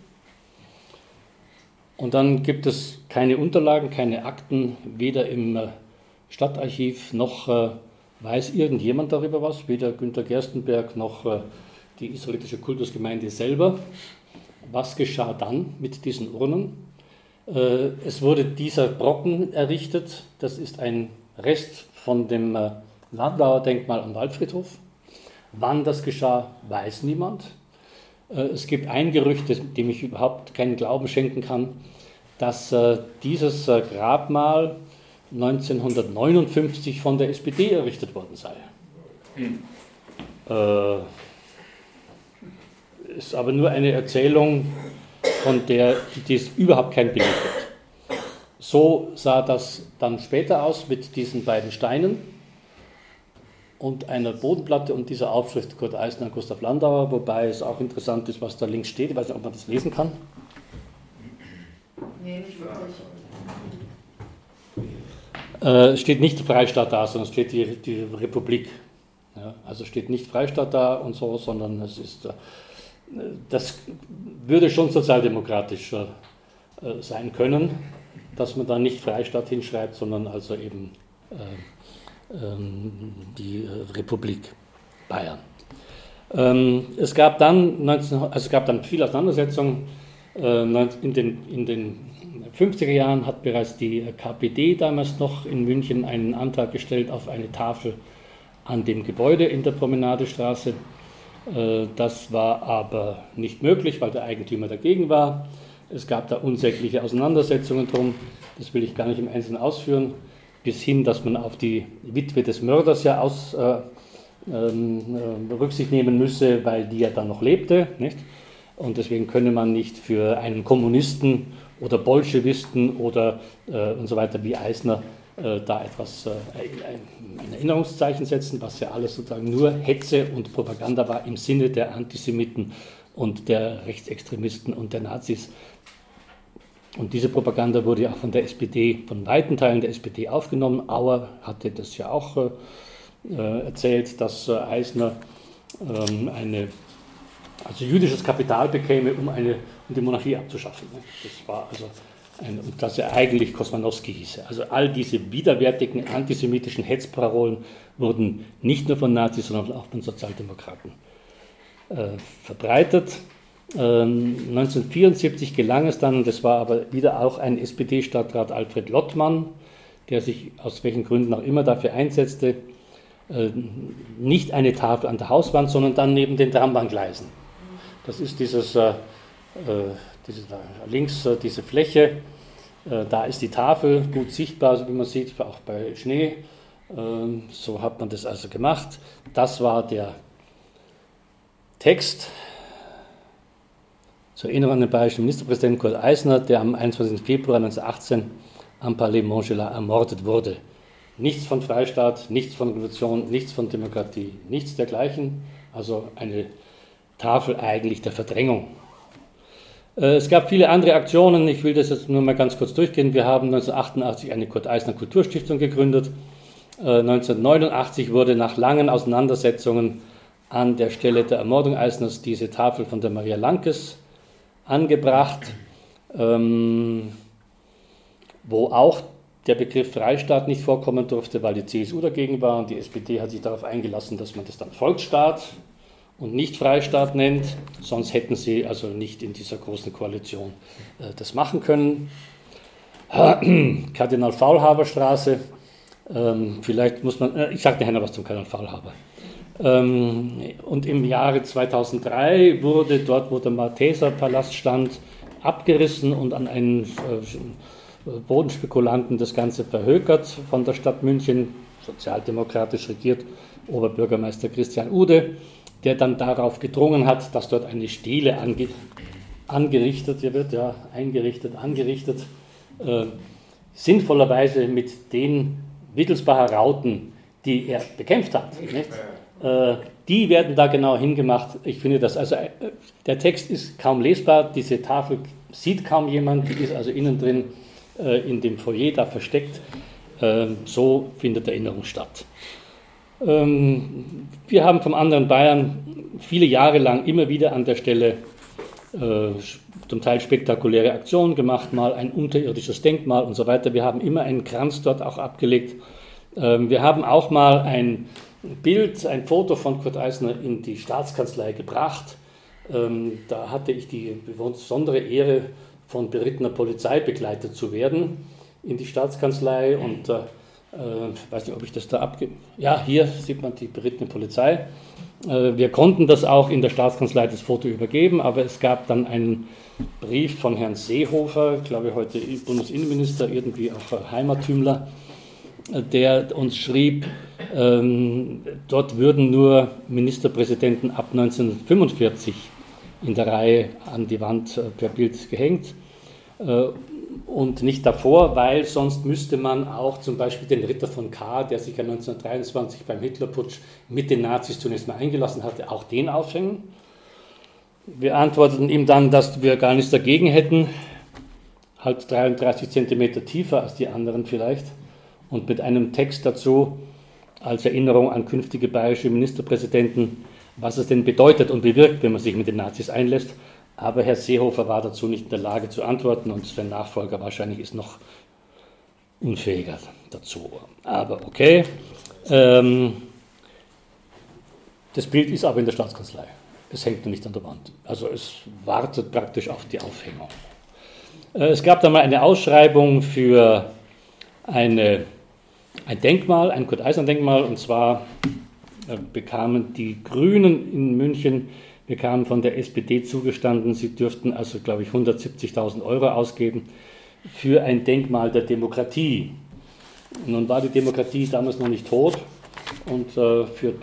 [1.96, 5.68] Und dann gibt es keine Unterlagen, keine Akten, weder im äh,
[6.28, 7.70] Stadtarchiv noch äh,
[8.20, 11.40] weiß irgendjemand darüber was, weder Günter Gerstenberg noch äh,
[12.00, 13.78] die israelitische Kultusgemeinde selber.
[14.72, 16.84] Was geschah dann mit diesen Urnen?
[17.46, 22.58] Es wurde dieser Brocken errichtet, das ist ein Rest von dem
[23.12, 24.78] Landauer Denkmal am Waldfriedhof.
[25.58, 27.44] Wann das geschah, weiß niemand.
[28.28, 29.44] Es gibt ein Gerücht,
[29.76, 31.74] dem ich überhaupt keinen Glauben schenken kann.
[32.38, 34.76] dass äh, dieses äh, Grabmal
[35.32, 38.52] 1959 von der SPD errichtet worden sei.
[39.36, 39.62] Hm.
[40.48, 40.96] Äh,
[43.16, 44.66] ist aber nur eine Erzählung,
[45.42, 45.96] von der
[46.28, 48.18] es überhaupt kein Bild gibt.
[48.58, 52.33] So sah das dann später aus mit diesen beiden Steinen
[53.84, 58.26] und einer Bodenplatte und dieser Aufschrift Kurt Eisner und Gustav Landauer, wobei es auch interessant
[58.30, 59.10] ist, was da links steht.
[59.10, 60.10] Ich weiß nicht, ob man das lesen kann.
[62.24, 62.94] Nee, nicht wirklich.
[65.60, 68.70] Äh, steht nicht Freistaat da, sondern es steht die, die Republik.
[69.36, 72.30] Ja, also steht nicht Freistaat da und so, sondern es ist, äh,
[73.50, 73.80] das
[74.46, 76.06] würde schon sozialdemokratisch äh,
[77.02, 77.78] sein können,
[78.34, 80.92] dass man da nicht Freistaat hinschreibt, sondern also eben
[81.30, 81.34] äh,
[83.38, 84.54] die Republik
[85.08, 85.38] Bayern.
[86.32, 89.86] Ähm, es, gab dann 19, also es gab dann viele Auseinandersetzungen
[90.34, 91.96] äh, in den, in den
[92.58, 97.50] 50er Jahren hat bereits die KPD damals noch in München einen Antrag gestellt auf eine
[97.50, 97.94] Tafel
[98.64, 100.74] an dem Gebäude in der Promenadestraße.
[101.54, 105.48] Äh, das war aber nicht möglich, weil der Eigentümer dagegen war.
[105.90, 108.14] Es gab da unsägliche Auseinandersetzungen drum,
[108.58, 110.14] das will ich gar nicht im Einzelnen ausführen,
[110.64, 113.76] bis hin, dass man auf die Witwe des Mörders ja aus, äh,
[114.52, 115.02] ähm,
[115.50, 117.86] äh, Rücksicht nehmen müsse, weil die ja dann noch lebte.
[117.98, 118.18] Nicht?
[118.76, 123.40] Und deswegen könne man nicht für einen Kommunisten oder Bolschewisten oder
[123.70, 125.02] äh, und so weiter wie Eisner
[125.36, 131.08] äh, da etwas, äh, ein, Erinnerungszeichen setzen, was ja alles sozusagen nur Hetze und Propaganda
[131.08, 132.72] war im Sinne der Antisemiten
[133.14, 135.50] und der Rechtsextremisten und der Nazis.
[136.96, 140.88] Und diese Propaganda wurde ja auch von der SPD, von weiten Teilen der SPD aufgenommen.
[140.88, 142.50] Auer hatte das ja auch äh,
[143.30, 145.16] äh erzählt, dass äh, Eisner
[145.80, 146.68] ähm, eine
[147.64, 149.56] also jüdisches Kapital bekäme, um, eine,
[149.88, 150.88] um die Monarchie abzuschaffen.
[151.22, 151.90] Das war also
[152.38, 154.46] ein, und das er eigentlich Kosmanowski hieße.
[154.46, 157.58] Also all diese widerwärtigen antisemitischen Hetzparolen
[157.96, 160.92] wurden nicht nur von Nazis, sondern auch von Sozialdemokraten
[161.90, 162.08] äh,
[162.42, 163.18] verbreitet.
[163.76, 169.46] Ähm, 1974 gelang es dann, das war aber wieder auch ein SPD-Stadtrat Alfred Lottmann,
[170.10, 172.56] der sich aus welchen Gründen auch immer dafür einsetzte,
[173.30, 173.48] äh,
[174.18, 177.26] nicht eine Tafel an der Hauswand, sondern dann neben den Trambahngleisen
[178.06, 178.94] das ist dieses, äh, äh,
[180.26, 180.42] diese,
[180.86, 182.18] links äh, diese Fläche,
[182.86, 186.44] da ist die Tafel gut sichtbar, wie man sieht, auch bei Schnee.
[186.94, 188.98] Ähm, so hat man das also gemacht.
[189.32, 190.14] Das war der
[191.78, 192.28] Text
[194.34, 197.20] zur Erinnerung an den bayerischen Ministerpräsidenten Kurt Eisner, der am 21.
[197.20, 198.30] Februar 1918
[198.80, 200.56] am Palais Montgelat ermordet wurde.
[201.16, 205.42] Nichts von Freistaat, nichts von Revolution, nichts von Demokratie, nichts dergleichen.
[205.72, 206.46] Also eine
[207.18, 208.66] Tafel eigentlich der Verdrängung.
[209.96, 213.14] Äh, es gab viele andere Aktionen, ich will das jetzt nur mal ganz kurz durchgehen.
[213.14, 216.10] Wir haben 1988 eine Kurt Eisner Kulturstiftung gegründet.
[216.78, 220.02] 1989 äh, wurde nach langen Auseinandersetzungen
[220.48, 223.98] an der Stelle der Ermordung Eisners diese Tafel von der Maria Lankes
[224.64, 225.52] angebracht,
[226.16, 227.12] ähm,
[228.44, 229.02] wo auch
[229.46, 233.30] der Begriff Freistaat nicht vorkommen durfte, weil die CSU dagegen war und die SPD hat
[233.30, 235.42] sich darauf eingelassen, dass man das dann Volksstaat
[236.18, 237.44] und nicht Freistaat nennt,
[237.80, 240.52] sonst hätten sie also nicht in dieser großen Koalition
[240.98, 242.10] äh, das machen können.
[243.08, 245.38] Kardinal Faulhaber Straße,
[246.12, 248.92] ähm, vielleicht muss man, äh, ich sage nachher noch was zum Kardinal Faulhaber.
[249.60, 254.98] Ähm, und im Jahre 2003 wurde dort, wo der Malteser Palast stand,
[255.42, 263.24] abgerissen und an einen äh, Bodenspekulanten das Ganze verhökert von der Stadt München, sozialdemokratisch regiert,
[263.68, 265.36] Oberbürgermeister Christian Ude
[265.84, 268.68] der dann darauf gedrungen hat, dass dort eine Stele ange,
[269.46, 272.24] angerichtet wird, ja, eingerichtet, angerichtet,
[272.78, 273.04] äh,
[273.74, 275.58] sinnvollerweise mit den
[275.94, 277.12] Wittelsbacher Rauten,
[277.44, 278.60] die er bekämpft hat.
[278.60, 278.84] Äh,
[280.08, 281.58] die werden da genau hingemacht.
[281.64, 282.50] Ich finde das, also äh,
[283.06, 285.18] der Text ist kaum lesbar, diese Tafel
[285.52, 287.44] sieht kaum jemand, die ist also innen drin
[287.98, 289.60] äh, in dem Foyer da versteckt.
[290.20, 292.24] Äh, so findet Erinnerung statt.
[293.24, 295.78] Ähm, wir haben vom anderen Bayern
[296.20, 298.18] viele Jahre lang immer wieder an der Stelle
[298.92, 299.30] äh,
[299.88, 303.74] zum Teil spektakuläre Aktionen gemacht, mal ein unterirdisches Denkmal und so weiter.
[303.74, 305.80] Wir haben immer einen Kranz dort auch abgelegt.
[306.36, 308.06] Ähm, wir haben auch mal ein
[308.62, 312.16] Bild, ein Foto von Kurt Eisner in die Staatskanzlei gebracht.
[312.72, 315.42] Ähm, da hatte ich die besondere Ehre,
[315.86, 318.26] von berittener Polizei begleitet zu werden
[318.62, 322.28] in die Staatskanzlei und äh, äh, ich weiß nicht, ob ich das da abge...
[322.56, 324.66] Ja, hier sieht man die berittene Polizei.
[325.28, 329.06] Äh, wir konnten das auch in der Staatskanzlei das Foto übergeben, aber es gab dann
[329.06, 329.48] einen
[330.00, 335.03] Brief von Herrn Seehofer, glaube ich heute Bundesinnenminister, irgendwie auch Heimatümler, äh,
[335.70, 337.06] der uns schrieb,
[337.54, 342.34] ähm, dort würden nur Ministerpräsidenten ab 1945
[343.02, 345.74] in der Reihe an die Wand per Bild gehängt
[347.26, 351.58] und nicht davor, weil sonst müsste man auch zum Beispiel den Ritter von K., der
[351.58, 356.64] sich ja 1923 beim Hitlerputsch mit den Nazis zunächst mal eingelassen hatte, auch den aufhängen.
[357.86, 360.68] Wir antworteten ihm dann, dass wir gar nichts dagegen hätten,
[361.78, 364.66] halt 33 Zentimeter tiefer als die anderen vielleicht,
[365.30, 366.78] und mit einem Text dazu
[367.40, 370.24] als Erinnerung an künftige bayerische Ministerpräsidenten,
[370.56, 373.34] was es denn bedeutet und bewirkt, wenn man sich mit den Nazis einlässt.
[373.76, 377.58] Aber Herr Seehofer war dazu nicht in der Lage zu antworten und sein Nachfolger wahrscheinlich
[377.58, 377.98] ist noch
[379.20, 379.78] unfähiger
[380.10, 380.50] dazu.
[380.84, 381.64] Aber okay.
[382.30, 383.02] Ähm,
[384.94, 386.24] das Bild ist aber in der Staatskanzlei.
[386.70, 387.72] Es hängt noch nicht an der Wand.
[387.84, 388.34] Also es
[388.64, 390.28] wartet praktisch auf die Aufhängung.
[391.34, 393.70] Äh, es gab dann mal eine Ausschreibung für
[394.44, 395.04] eine,
[395.86, 398.06] ein Denkmal, ein Kurt-Eisner-Denkmal, und zwar
[398.88, 401.48] äh, bekamen die Grünen in München
[401.86, 406.62] wir kamen von der SPD zugestanden, sie dürften also, glaube ich, 170.000 Euro ausgeben
[407.34, 409.32] für ein Denkmal der Demokratie.
[410.26, 412.16] Nun war die Demokratie damals noch nicht tot.
[412.86, 413.74] Und äh, für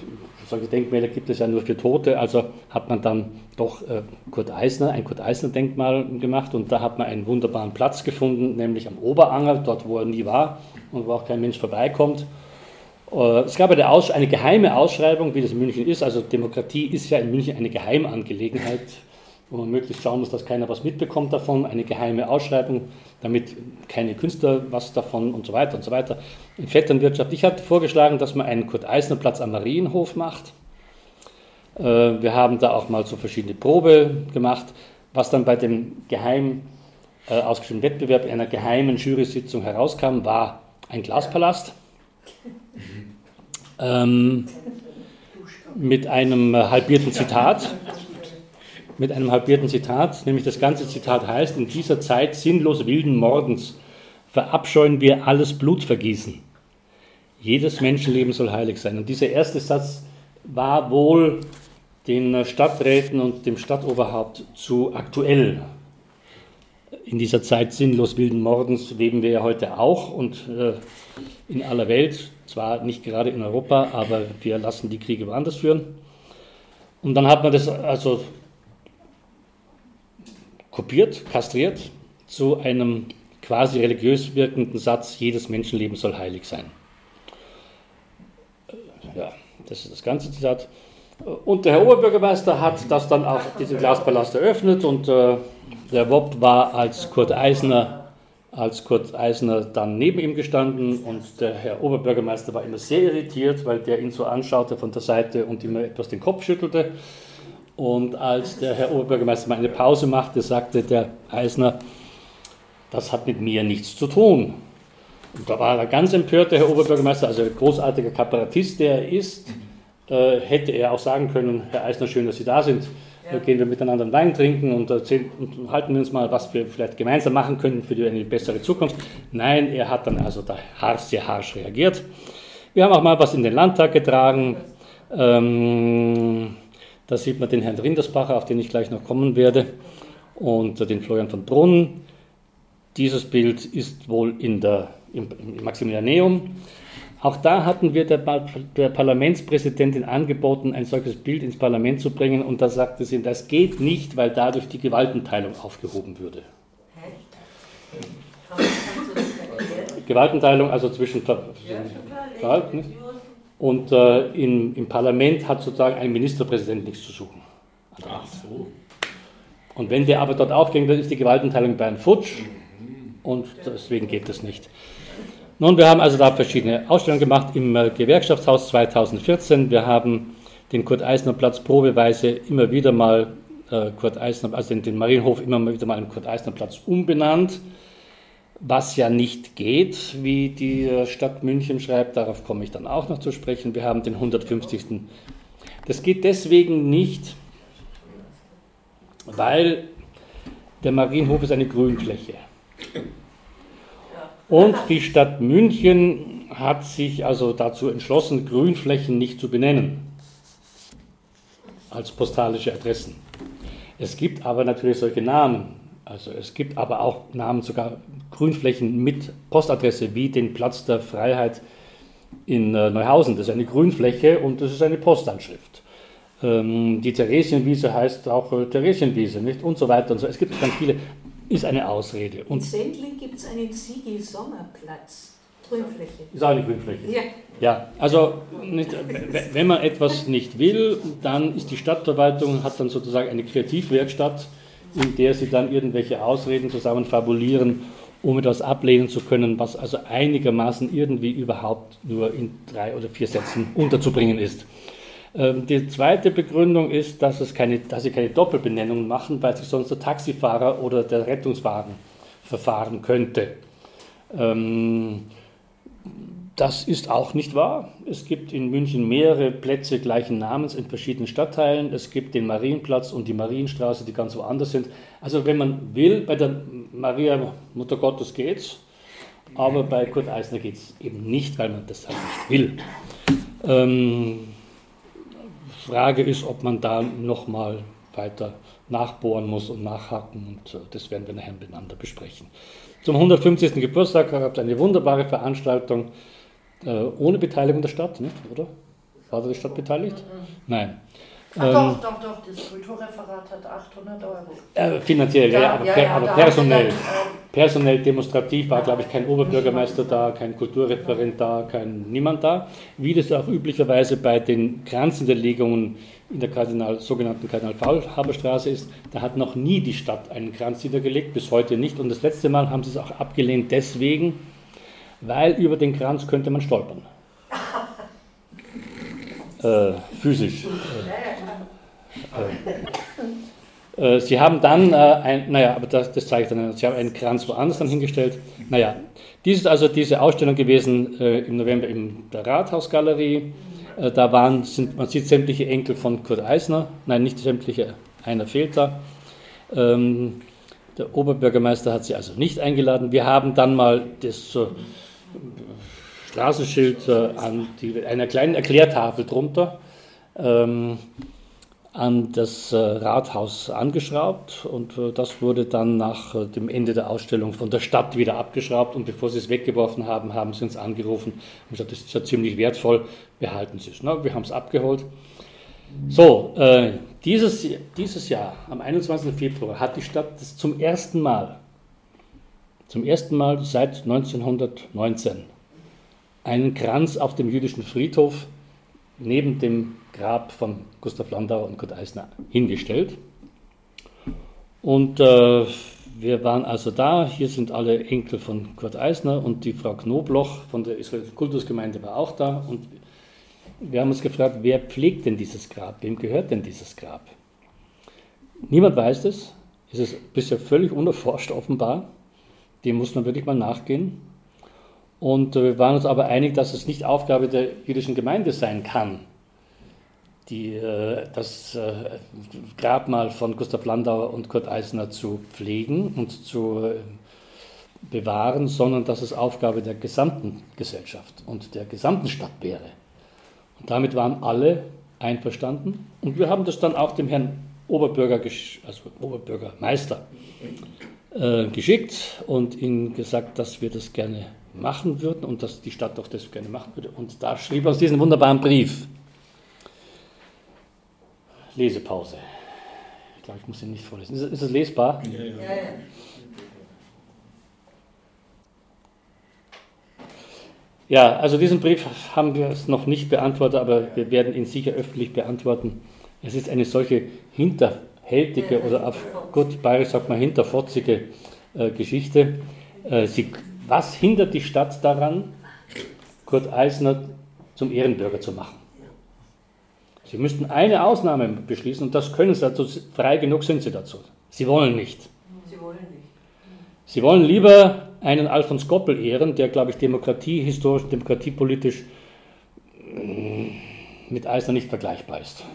[0.47, 3.25] solche Denkmäler gibt es ja nur für Tote, also hat man dann
[3.57, 7.73] doch äh, Kurt Eisner, ein Kurt Eisner Denkmal gemacht und da hat man einen wunderbaren
[7.73, 10.59] Platz gefunden, nämlich am Oberanger, dort wo er nie war
[10.91, 12.25] und wo auch kein Mensch vorbeikommt.
[13.11, 16.03] Äh, es gab eine, eine geheime Ausschreibung, wie das in München ist.
[16.03, 18.87] Also Demokratie ist ja in München eine Geheimangelegenheit,
[19.49, 21.65] wo man möglichst schauen muss, dass keiner was mitbekommt davon.
[21.65, 22.87] Eine geheime Ausschreibung,
[23.21, 23.55] damit
[23.89, 26.19] keine Künstler was davon und so weiter und so weiter.
[26.57, 27.33] In Vetternwirtschaft.
[27.33, 30.53] Ich hatte vorgeschlagen, dass man einen Kurt-Eisner-Platz am Marienhof macht.
[31.81, 34.67] Äh, wir haben da auch mal so verschiedene Probe gemacht,
[35.13, 36.61] was dann bei dem geheim
[37.27, 41.73] äh, ausgeschriebenen Wettbewerb einer geheimen Jury-Sitzung herauskam, war ein Glaspalast
[43.79, 44.45] ähm,
[45.75, 47.73] mit einem halbierten Zitat.
[48.97, 53.79] Mit einem halbierten Zitat, nämlich das ganze Zitat heißt, in dieser Zeit sinnlos wilden Mordens
[54.31, 56.39] verabscheuen wir alles Blutvergießen.
[57.41, 58.99] Jedes Menschenleben soll heilig sein.
[58.99, 60.03] Und dieser erste Satz
[60.43, 61.39] war wohl
[62.07, 65.61] den Stadträten und dem Stadtoberhaupt zu aktuell.
[67.05, 70.73] In dieser Zeit sinnlos wilden Mordens leben wir ja heute auch und äh,
[71.47, 75.95] in aller Welt, zwar nicht gerade in Europa, aber wir lassen die Kriege woanders führen.
[77.01, 78.23] Und dann hat man das also
[80.69, 81.91] kopiert, kastriert
[82.27, 83.07] zu einem
[83.41, 86.65] quasi religiös wirkenden Satz, jedes Menschenleben soll heilig sein.
[89.15, 89.33] Ja,
[89.67, 90.69] das ist das ganze Zitat.
[91.45, 95.37] Und der Herr Oberbürgermeister hat das dann auch, diesen Glaspalast eröffnet und äh,
[95.91, 98.01] der WOP war als Kurt Eisner
[98.51, 103.65] als Kurt Eisner dann neben ihm gestanden und der Herr Oberbürgermeister war immer sehr irritiert,
[103.65, 106.91] weil der ihn so anschaute von der Seite und immer etwas den Kopf schüttelte.
[107.77, 111.79] Und als der Herr Oberbürgermeister mal eine Pause machte, sagte der Eisner,
[112.91, 114.55] das hat mit mir nichts zu tun.
[115.33, 119.09] Und da war er ganz empört, der Herr Oberbürgermeister, also ein großartiger Kabarettist, der er
[119.09, 119.47] ist,
[120.11, 122.87] hätte er auch sagen können, Herr Eisner, schön, dass Sie da sind.
[123.31, 123.37] Ja.
[123.39, 126.65] gehen wir miteinander einen Wein trinken und, erzählen, und halten wir uns mal, was wir
[126.65, 128.95] vielleicht gemeinsam machen können für die, eine bessere Zukunft.
[129.31, 132.03] Nein, er hat dann also da harsch, sehr harsch reagiert.
[132.73, 134.57] Wir haben auch mal was in den Landtag getragen.
[135.15, 136.55] Ähm,
[137.07, 139.67] da sieht man den Herrn Rindersbacher, auf den ich gleich noch kommen werde,
[140.35, 142.01] und den Florian von Brunn.
[142.97, 146.55] Dieses Bild ist wohl in der, im, im Maximilianeum.
[147.21, 148.17] Auch da hatten wir der,
[148.75, 153.47] der, Parlamentspräsidentin angeboten, ein solches Bild ins Parlament zu bringen, und da sagte sie, das
[153.47, 156.41] geht nicht, weil dadurch die Gewaltenteilung aufgehoben würde.
[160.07, 161.21] Gewaltenteilung, also zwischen
[162.41, 162.63] ja,
[163.59, 167.39] und äh, in, im Parlament hat sozusagen ein Ministerpräsident nichts zu suchen.
[168.09, 168.67] Ach so.
[169.75, 172.39] Und wenn der aber dort aufgeht, dann ist die Gewaltenteilung beim Futsch
[173.21, 174.67] und deswegen geht das nicht.
[175.61, 179.69] Nun, wir haben also da verschiedene Ausstellungen gemacht im äh, Gewerkschaftshaus 2014.
[179.69, 180.35] Wir haben
[180.71, 183.33] den Kurt-Eisner-Platz probeweise immer wieder mal
[183.69, 187.61] äh, Kurt Eisner, also den, den Marienhof immer wieder mal in Kurt-Eisner-Platz umbenannt,
[188.59, 192.17] was ja nicht geht, wie die äh, Stadt München schreibt.
[192.17, 193.75] Darauf komme ich dann auch noch zu sprechen.
[193.75, 194.83] Wir haben den 150.
[195.85, 197.35] Das geht deswegen nicht,
[199.27, 199.89] weil
[200.83, 202.33] der Marienhof ist eine Grünfläche.
[204.51, 210.11] Und die Stadt München hat sich also dazu entschlossen, Grünflächen nicht zu benennen
[211.89, 213.15] als postalische Adressen.
[213.97, 215.79] Es gibt aber natürlich solche Namen.
[216.03, 221.61] Also es gibt aber auch Namen, sogar Grünflächen mit Postadresse, wie den Platz der Freiheit
[222.45, 223.37] in äh, Neuhausen.
[223.37, 225.81] Das ist eine Grünfläche und das ist eine Postanschrift.
[226.43, 229.63] Ähm, die Theresienwiese heißt auch äh, Theresienwiese, nicht?
[229.63, 230.27] Und so weiter und so.
[230.27, 230.95] Es gibt ganz viele,
[231.51, 232.43] ist eine Ausrede.
[232.45, 235.33] Und in Sendling gibt es einen Sigi-Sommerplatz.
[235.67, 236.23] Grünfläche.
[236.33, 237.07] Ist auch eine Grünfläche.
[237.09, 237.21] Ja.
[237.61, 238.93] Ja, also nicht,
[239.53, 244.47] wenn man etwas nicht will, dann ist die Stadtverwaltung, hat dann sozusagen eine Kreativwerkstatt,
[244.95, 247.83] in der sie dann irgendwelche Ausreden zusammen fabulieren,
[248.23, 253.27] um etwas ablehnen zu können, was also einigermaßen irgendwie überhaupt nur in drei oder vier
[253.27, 254.65] Sätzen unterzubringen ist.
[255.33, 259.67] Ähm, die zweite Begründung ist, dass, es keine, dass sie keine Doppelbenennung machen, weil sich
[259.67, 261.95] sonst der Taxifahrer oder der Rettungswagen
[262.43, 263.53] verfahren könnte.
[264.37, 265.23] Ähm,
[266.57, 267.93] das ist auch nicht wahr.
[268.05, 271.93] Es gibt in München mehrere Plätze gleichen Namens in verschiedenen Stadtteilen.
[271.93, 274.89] Es gibt den Marienplatz und die Marienstraße, die ganz woanders sind.
[275.21, 278.79] Also wenn man will, bei der Maria Mutter Gottes geht's,
[279.55, 282.77] aber bei Kurt Eisner geht es eben nicht, weil man das halt nicht will.
[283.63, 284.50] Ähm,
[285.81, 287.83] Frage ist, ob man da nochmal
[288.15, 288.53] weiter
[288.89, 292.47] nachbohren muss und nachhaken und äh, das werden wir nachher miteinander besprechen.
[293.03, 293.73] Zum 150.
[293.75, 296.11] Geburtstag gab es eine wunderbare Veranstaltung
[296.85, 298.35] äh, ohne Beteiligung der Stadt, nicht?
[298.51, 298.67] oder?
[299.29, 300.17] War da die Stadt beteiligt?
[300.17, 300.47] Mhm.
[300.67, 301.01] Nein.
[301.59, 304.37] Ach, ähm, doch, doch, doch, das Kulturreferat hat 800 Euro.
[304.73, 306.87] Äh, finanziell, ja, ja, aber, ja, per, aber personell.
[306.87, 312.43] Dann, äh, personell, demonstrativ war, glaube ich, kein Oberbürgermeister da, kein Kulturreferent da, kein niemand
[312.45, 312.67] da.
[312.97, 315.97] Wie das auch üblicherweise bei den Kranzniederlegungen
[316.29, 321.33] in der Kardinal, sogenannten Kardinal-Faulhaber-Straße ist, da hat noch nie die Stadt einen Kranz niedergelegt,
[321.33, 321.99] bis heute nicht.
[321.99, 324.39] Und das letzte Mal haben sie es auch abgelehnt deswegen,
[325.19, 327.01] weil über den Kranz könnte man stolpern.
[329.63, 330.65] äh, physisch.
[333.97, 336.95] Äh, sie haben dann, äh, ein, naja, aber das, das zeige ich dann, Sie haben
[336.95, 338.39] einen Kranz woanders dann hingestellt.
[338.69, 338.95] Naja,
[339.43, 343.53] dies ist also diese Ausstellung gewesen äh, im November in der Rathausgalerie.
[343.97, 348.47] Äh, da waren, sind, man sieht sämtliche Enkel von Kurt Eisner, nein, nicht sämtliche, einer
[348.47, 348.99] fehlt da.
[349.75, 350.41] Ähm,
[350.97, 353.11] der Oberbürgermeister hat sie also nicht eingeladen.
[353.11, 354.67] Wir haben dann mal das äh,
[356.29, 359.79] Straßenschild äh, an die, einer kleinen Erklärtafel drunter
[360.37, 360.97] ähm,
[361.93, 367.09] an das äh, Rathaus angeschraubt und äh, das wurde dann nach äh, dem Ende der
[367.09, 370.77] Ausstellung von der Stadt wieder abgeschraubt und bevor sie es weggeworfen haben, haben sie uns
[370.77, 373.05] angerufen und gesagt, das ist ja ziemlich wertvoll,
[373.39, 374.03] behalten Sie es.
[374.03, 375.03] Na, wir haben es abgeholt.
[376.07, 376.93] So, äh,
[377.25, 379.33] dieses, dieses Jahr, am 21.
[379.35, 381.59] Februar, hat die Stadt das zum ersten Mal,
[382.87, 385.43] zum ersten Mal seit 1919,
[386.45, 388.47] einen Kranz auf dem jüdischen Friedhof
[389.21, 393.17] neben dem Grab von Gustav Landauer und Kurt Eisner hingestellt.
[394.81, 395.65] Und äh,
[396.19, 397.27] wir waren also da.
[397.27, 402.01] Hier sind alle Enkel von Kurt Eisner und die Frau Knobloch von der Israelischen Kultusgemeinde
[402.03, 402.65] war auch da.
[402.67, 402.87] Und
[403.79, 406.03] wir haben uns gefragt, wer pflegt denn dieses Grab?
[406.03, 407.27] Wem gehört denn dieses Grab?
[408.69, 409.53] Niemand weiß es.
[409.91, 412.09] Es ist bisher völlig unerforscht offenbar.
[412.85, 414.21] Dem muss man wirklich mal nachgehen.
[415.21, 418.81] Und äh, wir waren uns aber einig, dass es nicht Aufgabe der jüdischen Gemeinde sein
[418.83, 419.19] kann,
[420.49, 421.93] die, äh, das äh,
[422.77, 426.93] Grabmal von Gustav Landauer und Kurt Eisner zu pflegen und zu
[428.09, 432.89] bewahren, sondern dass es Aufgabe der gesamten Gesellschaft und der gesamten Stadt wäre.
[433.79, 434.85] Und damit waren alle
[435.19, 436.07] einverstanden.
[436.21, 438.41] Und wir haben das dann auch dem Herrn Oberbürger,
[438.87, 440.25] also Oberbürgermeister,
[441.71, 446.27] geschickt und ihm gesagt, dass wir das gerne machen würden und dass die Stadt auch
[446.27, 447.09] das gerne machen würde.
[447.09, 449.07] Und da schrieb er uns diesen wunderbaren Brief.
[451.75, 452.37] Lesepause.
[453.37, 454.35] Ich glaube, ich muss ihn nicht vorlesen.
[454.35, 455.21] Ist, ist es lesbar?
[455.25, 455.55] Ja, ja.
[455.55, 455.73] ja,
[461.07, 461.35] ja.
[461.37, 462.05] also diesen Brief
[462.35, 466.01] haben wir es noch nicht beantwortet, aber wir werden ihn sicher öffentlich beantworten.
[466.43, 469.17] Es ist eine solche hinterhältige oder auf
[469.51, 471.29] gut bayerisch sagt man hinterfotzige
[471.73, 472.59] äh, Geschichte.
[473.03, 473.51] Äh, sie
[473.91, 475.51] was hindert die Stadt daran,
[476.45, 477.25] Kurt Eisner
[477.75, 478.77] zum Ehrenbürger zu machen?
[480.23, 484.19] Sie müssten eine Ausnahme beschließen und das können Sie dazu, frei genug sind Sie dazu.
[484.49, 485.19] Sie wollen nicht.
[485.69, 486.23] Sie wollen nicht.
[487.05, 492.03] Sie wollen lieber einen Alfons Goppel ehren, der, glaube ich, Demokratie, historisch, demokratiepolitisch
[493.13, 493.65] mm,
[494.29, 495.65] mit Eisner nicht vergleichbar ist.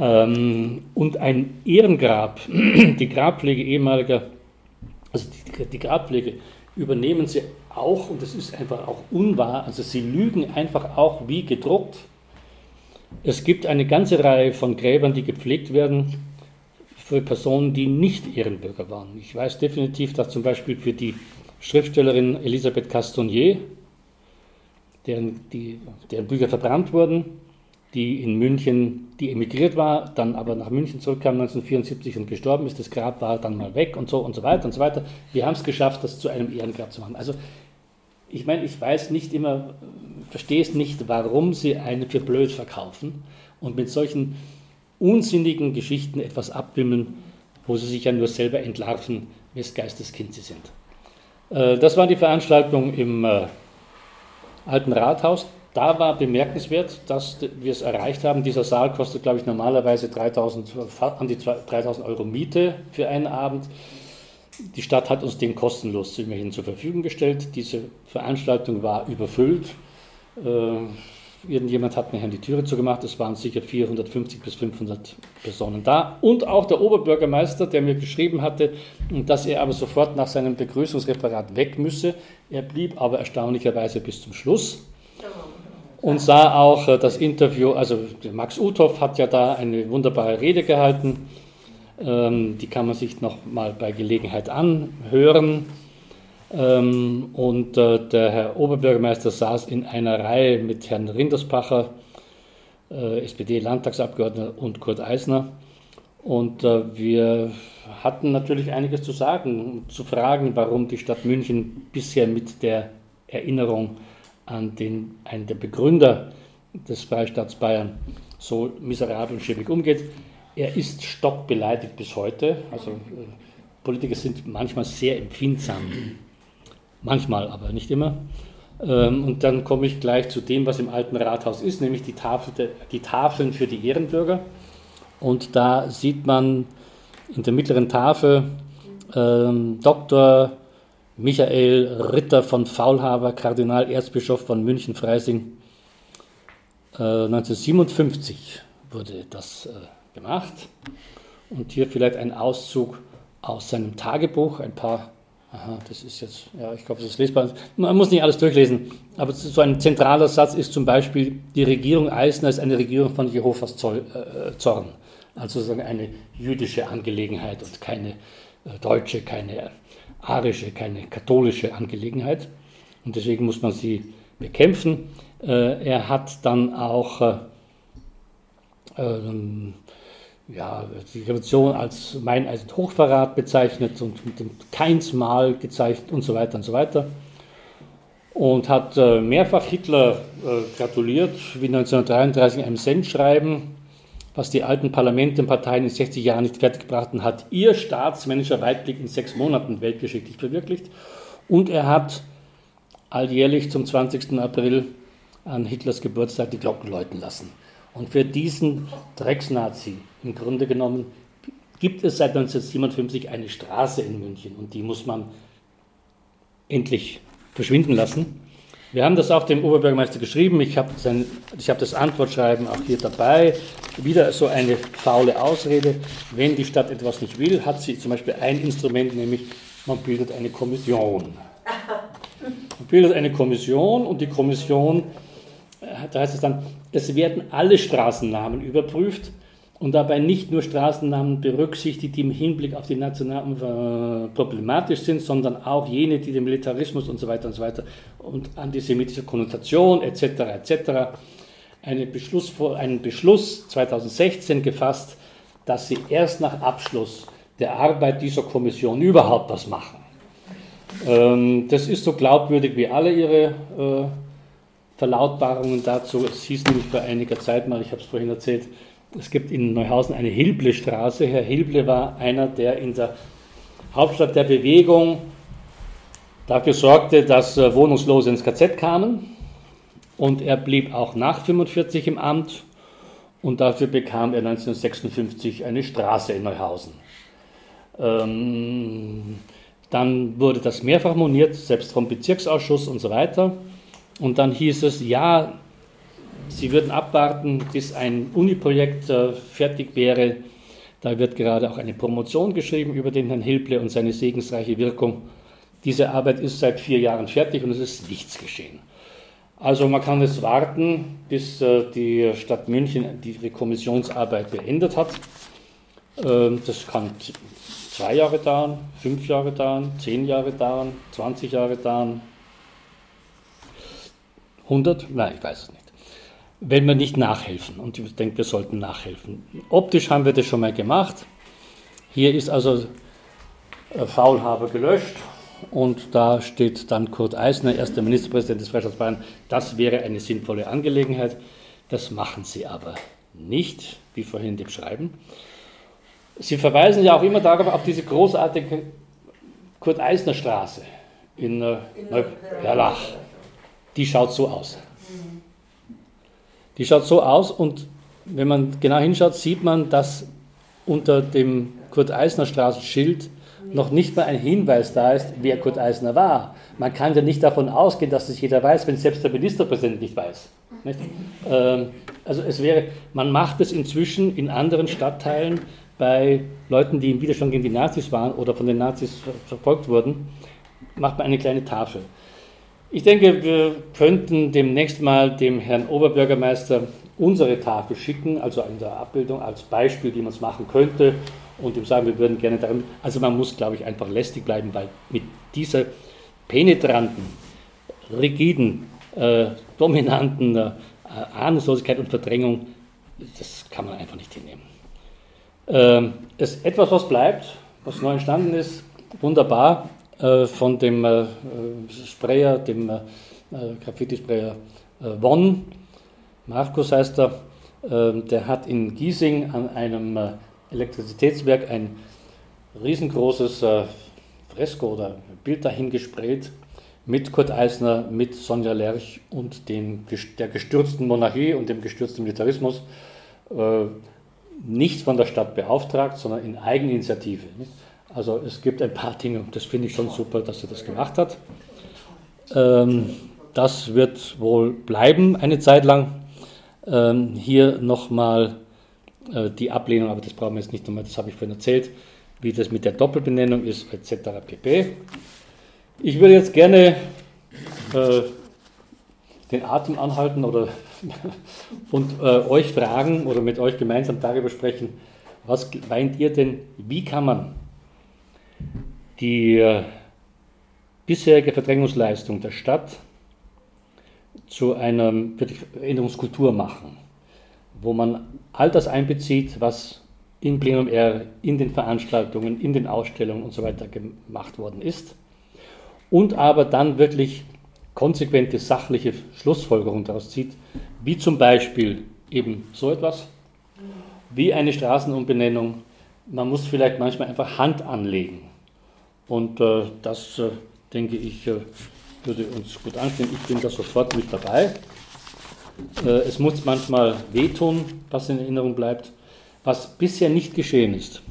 [0.00, 4.28] Ähm, und ein Ehrengrab, die Grabpflege ehemaliger
[5.58, 6.34] die, Grabpflege
[6.76, 11.44] übernehmen sie auch, und das ist einfach auch unwahr, also sie lügen einfach auch wie
[11.44, 11.98] gedruckt.
[13.24, 16.14] Es gibt eine ganze Reihe von Gräbern, die gepflegt werden
[16.96, 19.18] für Personen, die nicht Ehrenbürger waren.
[19.18, 21.14] Ich weiß definitiv, dass zum Beispiel für die
[21.60, 23.58] Schriftstellerin Elisabeth Castonier,
[25.06, 25.78] deren, die,
[26.10, 27.40] deren Bücher verbrannt wurden,
[27.94, 32.80] die in München, die emigriert war, dann aber nach München zurückkam 1974 und gestorben ist.
[32.80, 35.04] Das Grab war dann mal weg und so und so weiter und so weiter.
[35.32, 37.14] Wir haben es geschafft, das zu einem Ehrengrab zu machen.
[37.14, 37.32] Also
[38.28, 39.74] ich meine, ich weiß nicht immer,
[40.30, 43.22] verstehe es nicht, warum sie einen für blöd verkaufen
[43.60, 44.34] und mit solchen
[44.98, 47.14] unsinnigen Geschichten etwas abwimmeln,
[47.68, 50.72] wo sie sich ja nur selber entlarven, wes Geisteskind sie sind.
[51.50, 53.46] Äh, das war die Veranstaltung im äh,
[54.66, 58.42] Alten Rathaus da war bemerkenswert, dass wir es erreicht haben.
[58.42, 60.72] Dieser Saal kostet, glaube ich, normalerweise 3000,
[61.18, 63.66] an die 3000 Euro Miete für einen Abend.
[64.76, 67.54] Die Stadt hat uns den kostenlos immerhin zur Verfügung gestellt.
[67.54, 69.68] Diese Veranstaltung war überfüllt.
[70.36, 73.02] Äh, irgendjemand hat mir die Türe zugemacht.
[73.02, 76.18] Es waren sicher 450 bis 500 Personen da.
[76.20, 78.74] Und auch der Oberbürgermeister, der mir geschrieben hatte,
[79.10, 82.14] dass er aber sofort nach seinem Begrüßungsreferat weg müsse.
[82.50, 84.84] Er blieb aber erstaunlicherweise bis zum Schluss
[86.02, 87.96] und sah auch äh, das Interview, also
[88.32, 91.28] Max Uthoff hat ja da eine wunderbare Rede gehalten,
[92.00, 95.66] ähm, die kann man sich noch mal bei Gelegenheit anhören.
[96.52, 101.90] Ähm, und äh, der Herr Oberbürgermeister saß in einer Reihe mit Herrn Rinderspacher,
[102.90, 105.52] äh, SPD-Landtagsabgeordneter und Kurt Eisner.
[106.24, 107.50] Und wir
[108.04, 112.90] hatten natürlich einiges zu sagen, zu fragen, warum die Stadt München bisher mit der
[113.26, 113.96] Erinnerung
[114.46, 116.32] an den, einen der Begründer
[116.88, 117.98] des Freistaats Bayern
[118.38, 120.02] so miserabel und schäbig umgeht.
[120.56, 122.58] Er ist stockbeleidigt bis heute.
[122.70, 123.26] Also äh,
[123.84, 125.82] Politiker sind manchmal sehr empfindsam.
[127.02, 128.18] Manchmal, aber nicht immer.
[128.82, 132.14] Ähm, und dann komme ich gleich zu dem, was im alten Rathaus ist, nämlich die,
[132.14, 134.40] Tafel, die Tafeln für die Ehrenbürger.
[135.20, 136.66] Und da sieht man
[137.34, 138.50] in der mittleren Tafel
[139.14, 140.52] ähm, Dr.
[141.16, 145.58] Michael Ritter von Faulhaber, Kardinal Erzbischof von München-Freising.
[146.98, 149.70] Äh, 1957 wurde das äh,
[150.14, 150.52] gemacht.
[151.50, 152.98] Und hier vielleicht ein Auszug
[153.42, 155.10] aus seinem Tagebuch, ein paar,
[155.52, 157.50] aha, das ist jetzt, ja, ich glaube, das ist lesbar.
[157.76, 162.08] Man muss nicht alles durchlesen, aber so ein zentraler Satz ist zum Beispiel, die Regierung
[162.08, 164.86] Eisner ist eine Regierung von Jehovas äh, Zorn.
[165.34, 168.10] Also sozusagen eine jüdische Angelegenheit und keine
[168.64, 169.70] äh, deutsche, keine
[170.22, 172.48] arische, keine katholische Angelegenheit.
[173.04, 175.10] Und deswegen muss man sie bekämpfen.
[175.42, 177.34] Äh, er hat dann auch äh,
[178.96, 179.74] ähm,
[180.48, 186.56] ja, die Revolution als Meineisen Hochverrat bezeichnet und mit dem Keinsmal gezeichnet und so weiter
[186.56, 187.06] und so weiter.
[188.34, 190.22] Und hat äh, mehrfach Hitler
[190.78, 193.74] gratuliert, wie 1933 in einem Sendschreiben,
[194.34, 198.60] was die alten Parlamente und Parteien in 60 Jahren nicht fertiggebracht haben, hat ihr staatsmännischer
[198.60, 200.90] Weitblick in sechs Monaten weltgeschichtlich verwirklicht.
[201.48, 202.22] Und er hat
[203.10, 204.38] alljährlich zum 20.
[204.38, 204.86] April
[205.44, 207.50] an Hitlers Geburtstag die Glocken läuten lassen.
[207.94, 211.06] Und für diesen Drecksnazi im Grunde genommen
[211.78, 215.24] gibt es seit 1957 eine Straße in München und die muss man
[216.68, 217.20] endlich
[217.54, 218.40] verschwinden lassen.
[218.92, 220.60] Wir haben das auch dem Oberbürgermeister geschrieben.
[220.60, 223.54] Ich habe, habe das Antwortschreiben auch hier dabei.
[223.96, 225.94] Wieder so eine faule Ausrede.
[226.32, 229.44] Wenn die Stadt etwas nicht will, hat sie zum Beispiel ein Instrument, nämlich
[229.86, 231.32] man bildet eine Kommission.
[232.42, 235.04] Man bildet eine Kommission und die Kommission,
[235.80, 239.30] äh, da heißt es dann, es werden alle Straßennamen überprüft
[239.82, 245.20] und dabei nicht nur Straßennamen berücksichtigt, die im Hinblick auf die Nationalen äh, problematisch sind,
[245.20, 247.82] sondern auch jene, die den Militarismus und so weiter und so weiter
[248.20, 250.22] und antisemitische Konnotation etc.
[250.22, 250.90] etc.
[251.82, 255.16] Eine Beschluss, einen Beschluss 2016 gefasst,
[255.66, 257.26] dass sie erst nach Abschluss
[257.58, 259.98] der Arbeit dieser Kommission überhaupt was machen.
[261.08, 263.42] Ähm, das ist so glaubwürdig wie alle ihre
[263.76, 264.04] äh,
[264.96, 266.24] Verlautbarungen dazu.
[266.24, 268.68] Es hieß nämlich vor einiger Zeit mal, ich habe es vorhin erzählt,
[269.18, 271.26] es gibt in Neuhausen eine Hilble-Straße.
[271.26, 273.14] Herr Hilble war einer, der in der
[273.94, 275.18] Hauptstadt der Bewegung
[276.46, 279.36] dafür sorgte, dass äh, Wohnungslose ins KZ kamen.
[280.16, 282.64] Und er blieb auch nach 45 im Amt.
[283.42, 286.92] Und dafür bekam er 1956 eine Straße in Neuhausen.
[287.98, 289.38] Ähm,
[289.90, 293.52] dann wurde das mehrfach moniert, selbst vom Bezirksausschuss und so weiter.
[294.20, 295.54] Und dann hieß es, ja,
[296.54, 300.36] Sie würden abwarten, bis ein Uni-Projekt äh, fertig wäre.
[301.00, 305.22] Da wird gerade auch eine Promotion geschrieben über den Herrn Hilble und seine segensreiche Wirkung.
[305.84, 308.78] Diese Arbeit ist seit vier Jahren fertig und es ist nichts geschehen.
[309.58, 315.08] Also man kann jetzt warten, bis äh, die Stadt München ihre Kommissionsarbeit beendet hat.
[316.24, 317.10] Ähm, das kann
[317.90, 322.20] zwei Jahre dauern, fünf Jahre dauern, zehn Jahre dauern, 20 Jahre dauern,
[324.64, 325.10] 100?
[325.10, 325.81] Nein, ich weiß es nicht.
[326.64, 329.42] Wenn wir nicht nachhelfen, und ich denke, wir sollten nachhelfen.
[329.68, 331.26] Optisch haben wir das schon mal gemacht.
[332.14, 332.86] Hier ist also
[334.06, 335.16] Faulhaber gelöscht
[335.72, 340.68] und da steht dann Kurt Eisner, erster Ministerpräsident des Freistaats Bayern, das wäre eine sinnvolle
[340.68, 341.36] Angelegenheit.
[341.88, 342.94] Das machen sie aber
[343.34, 345.14] nicht, wie vorhin in dem Schreiben.
[346.38, 348.82] Sie verweisen ja auch immer darauf, auf diese großartige
[349.80, 350.82] Kurt-Eisner-Straße
[351.36, 353.00] in, äh, Neuperlach.
[353.96, 354.78] Die schaut so aus.
[356.82, 357.86] Die schaut so aus und
[358.24, 360.26] wenn man genau hinschaut, sieht man, dass
[360.84, 363.30] unter dem Kurt-Eisner-Straßenschild
[363.72, 366.56] noch nicht mal ein Hinweis da ist, wer Kurt Eisner war.
[366.78, 370.16] Man kann ja nicht davon ausgehen, dass das jeder weiß, wenn selbst der Ministerpräsident nicht
[370.16, 370.48] weiß.
[370.82, 370.98] Nicht?
[371.48, 371.90] Ähm,
[372.24, 375.60] also es wäre, man macht es inzwischen in anderen Stadtteilen
[375.98, 380.30] bei Leuten, die im Widerstand gegen die Nazis waren oder von den Nazis verfolgt wurden,
[380.96, 382.00] macht man eine kleine Tafel.
[382.94, 388.92] Ich denke, wir könnten demnächst mal dem Herrn Oberbürgermeister unsere Tafel schicken, also in der
[388.92, 391.14] Abbildung als Beispiel, wie man es machen könnte
[391.56, 392.84] und ihm sagen, wir würden gerne darin.
[393.02, 395.22] Also man muss, glaube ich, einfach lästig bleiben, weil mit
[395.54, 395.86] dieser
[396.48, 397.24] penetranten,
[398.10, 399.46] rigiden, äh,
[399.78, 400.72] dominanten äh,
[401.34, 402.66] Ahnungslosigkeit und Verdrängung,
[403.38, 404.60] das kann man einfach nicht hinnehmen.
[405.66, 408.84] Ähm, es, etwas, was bleibt, was neu entstanden ist,
[409.22, 409.88] wunderbar,
[410.46, 411.24] von dem äh,
[412.06, 413.00] Sprayer, dem äh,
[413.84, 414.54] Graffiti-Sprayer
[415.00, 415.64] Won,
[416.46, 417.40] Markus heißt er,
[417.90, 420.16] ähm, der hat in Giesing an einem
[420.70, 421.96] Elektrizitätswerk ein
[422.80, 423.64] riesengroßes
[424.48, 426.52] Fresko oder Bild dahin gesprayt
[427.04, 430.06] mit Kurt Eisner, mit Sonja Lerch und dem,
[430.38, 432.82] der gestürzten Monarchie und dem gestürzten Militarismus
[434.64, 437.48] nicht von der Stadt beauftragt, sondern in Eigeninitiative.
[438.14, 441.16] Also es gibt ein paar Dinge, das finde ich schon super, dass er das gemacht
[441.16, 441.38] hat.
[442.54, 443.10] Ähm,
[443.54, 446.22] das wird wohl bleiben eine Zeit lang.
[446.86, 448.56] Ähm, hier nochmal
[449.32, 451.90] äh, die Ablehnung, aber das brauchen wir jetzt nicht nochmal, das habe ich vorhin erzählt,
[452.40, 454.30] wie das mit der Doppelbenennung ist, etc.
[454.46, 454.96] pp.
[456.00, 456.96] Ich würde jetzt gerne
[457.94, 458.22] äh,
[459.52, 460.68] den Atem anhalten oder
[461.90, 464.90] und äh, euch fragen oder mit euch gemeinsam darüber sprechen,
[465.46, 467.54] was meint ihr denn, wie kann man
[469.20, 469.82] die äh,
[471.06, 472.96] bisherige Verdrängungsleistung der Stadt
[474.46, 476.96] zu einer wirklich Erinnerungskultur machen,
[477.80, 480.02] wo man all das einbezieht, was
[480.40, 485.14] im Plenum R, in den Veranstaltungen, in den Ausstellungen und so weiter gemacht worden ist
[486.10, 487.44] und aber dann wirklich
[487.94, 490.52] konsequente sachliche Schlussfolgerungen daraus zieht,
[491.04, 493.28] wie zum Beispiel eben so etwas,
[494.30, 495.82] wie eine Straßenumbenennung.
[496.26, 498.51] Man muss vielleicht manchmal einfach Hand anlegen.
[499.28, 500.50] Und äh, das, äh,
[500.92, 501.60] denke ich, äh,
[502.24, 503.28] würde uns gut anstehen.
[503.32, 504.74] Ich bin da sofort mit dabei.
[506.04, 509.12] Äh, es muss manchmal wehtun, was in Erinnerung bleibt.
[509.64, 511.22] Was bisher nicht geschehen ist,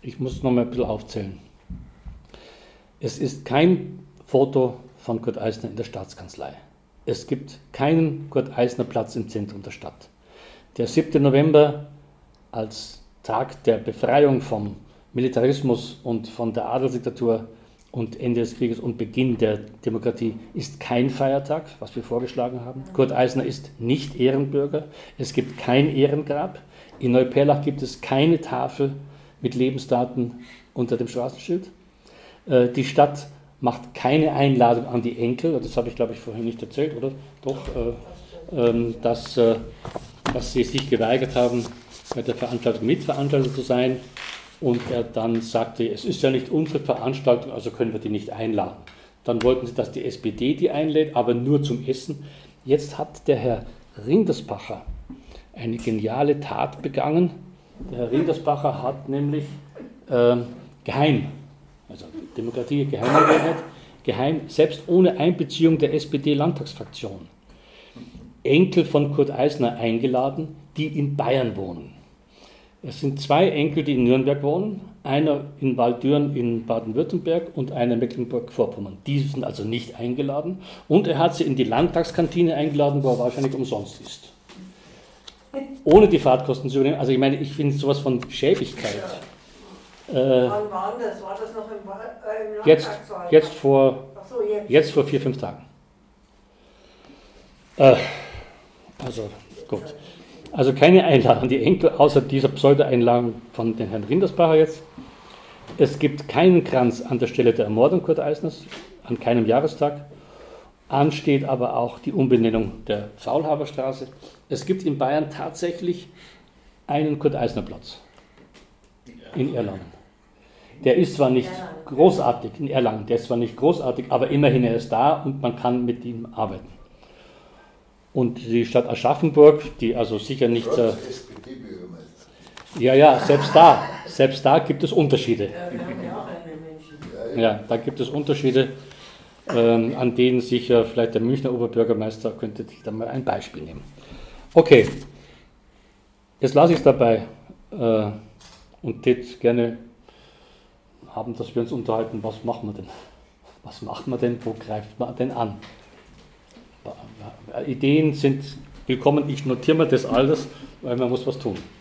[0.00, 1.38] ich muss noch mal ein bisschen aufzählen.
[3.00, 6.54] Es ist kein Foto von Kurt Eisner in der Staatskanzlei.
[7.04, 10.08] Es gibt keinen Kurt Eisner Platz im Zentrum der Stadt.
[10.76, 11.22] Der 7.
[11.22, 11.88] November
[12.50, 14.76] als Tag der Befreiung vom
[15.14, 17.48] Militarismus und von der Adelsdiktatur
[17.92, 22.82] und Ende des Krieges und Beginn der Demokratie ist kein Feiertag, was wir vorgeschlagen haben.
[22.92, 24.86] Kurt Eisner ist nicht Ehrenbürger.
[25.16, 26.60] Es gibt kein Ehrengrab.
[26.98, 28.94] In Neuperlach gibt es keine Tafel
[29.40, 30.40] mit Lebensdaten
[30.74, 31.70] unter dem Straßenschild.
[32.46, 33.28] Äh, die Stadt
[33.60, 37.12] macht keine Einladung an die Enkel, das habe ich glaube ich vorhin nicht erzählt, oder?
[37.42, 39.56] Doch, äh, äh, dass, äh,
[40.32, 41.64] dass sie sich geweigert haben,
[42.14, 43.96] bei der Veranstaltung Mitveranstalter zu sein.
[44.64, 48.30] Und er dann sagte, es ist ja nicht unsere Veranstaltung, also können wir die nicht
[48.30, 48.76] einladen.
[49.24, 52.24] Dann wollten sie, dass die SPD die einlädt, aber nur zum Essen.
[52.64, 53.66] Jetzt hat der Herr
[54.06, 54.82] Rindersbacher
[55.52, 57.30] eine geniale Tat begangen.
[57.90, 59.44] Der Herr Rindersbacher hat nämlich
[60.08, 60.36] äh,
[60.84, 61.26] geheim
[61.88, 62.06] also
[62.36, 63.62] Demokratie, Geheimangelegenheit,
[64.02, 67.28] geheim, selbst ohne Einbeziehung der SPD-Landtagsfraktion,
[68.42, 71.93] Enkel von Kurt Eisner eingeladen, die in Bayern wohnen.
[72.86, 77.94] Es sind zwei Enkel, die in Nürnberg wohnen, einer in Waldüren in Baden-Württemberg und einer
[77.94, 78.98] in Mecklenburg-Vorpommern.
[79.06, 83.18] Die sind also nicht eingeladen und er hat sie in die Landtagskantine eingeladen, wo er
[83.18, 84.32] wahrscheinlich umsonst ist.
[85.84, 86.98] Ohne die Fahrtkosten zu übernehmen.
[86.98, 88.96] Also ich meine, ich finde sowas von Schäbigkeit
[90.06, 91.22] Äh, Wann war das?
[91.22, 93.32] War das noch im, äh, im jetzt, Landtagswahlkampf?
[93.32, 94.70] jetzt, vor, so, jetzt.
[94.70, 95.64] jetzt vor vier, fünf Tagen.
[97.78, 97.96] Äh,
[99.02, 99.30] also,
[99.66, 99.94] gut.
[100.54, 104.84] Also keine Einladung an die Enkel, außer dieser Pseudo-Einladung von den Herrn Rindersbacher jetzt.
[105.78, 108.64] Es gibt keinen Kranz an der Stelle der Ermordung Kurt Eisners,
[109.02, 110.02] an keinem Jahrestag.
[110.88, 114.06] Ansteht aber auch die Umbenennung der Faulhaberstraße.
[114.48, 116.06] Es gibt in Bayern tatsächlich
[116.86, 117.98] einen Kurt Eisner Platz
[119.34, 119.92] in Erlangen.
[120.84, 121.50] Der ist zwar nicht
[121.86, 125.56] großartig in Erlangen, der ist zwar nicht großartig, aber immerhin er ist da und man
[125.56, 126.68] kann mit ihm arbeiten.
[128.14, 130.68] Und die Stadt Aschaffenburg, die also sicher nicht.
[130.78, 130.92] Äh,
[132.78, 135.50] ja, ja, selbst da, selbst da gibt es Unterschiede.
[137.36, 138.70] Ja, da gibt es Unterschiede,
[139.48, 143.82] ähm, an denen sicher vielleicht der Münchner Oberbürgermeister könnte sich da mal ein Beispiel nehmen.
[144.54, 144.88] Okay,
[146.40, 147.22] jetzt lasse ich es dabei
[147.72, 148.06] äh,
[148.82, 149.78] und tät gerne
[151.14, 152.88] haben, dass wir uns unterhalten, was machen wir denn?
[153.64, 154.38] Was machen wir denn?
[154.44, 155.56] Wo greift man denn an?
[157.66, 158.44] Ideen sind
[158.86, 160.48] willkommen, ich notiere mir das alles,
[160.82, 161.56] weil man muss was tun.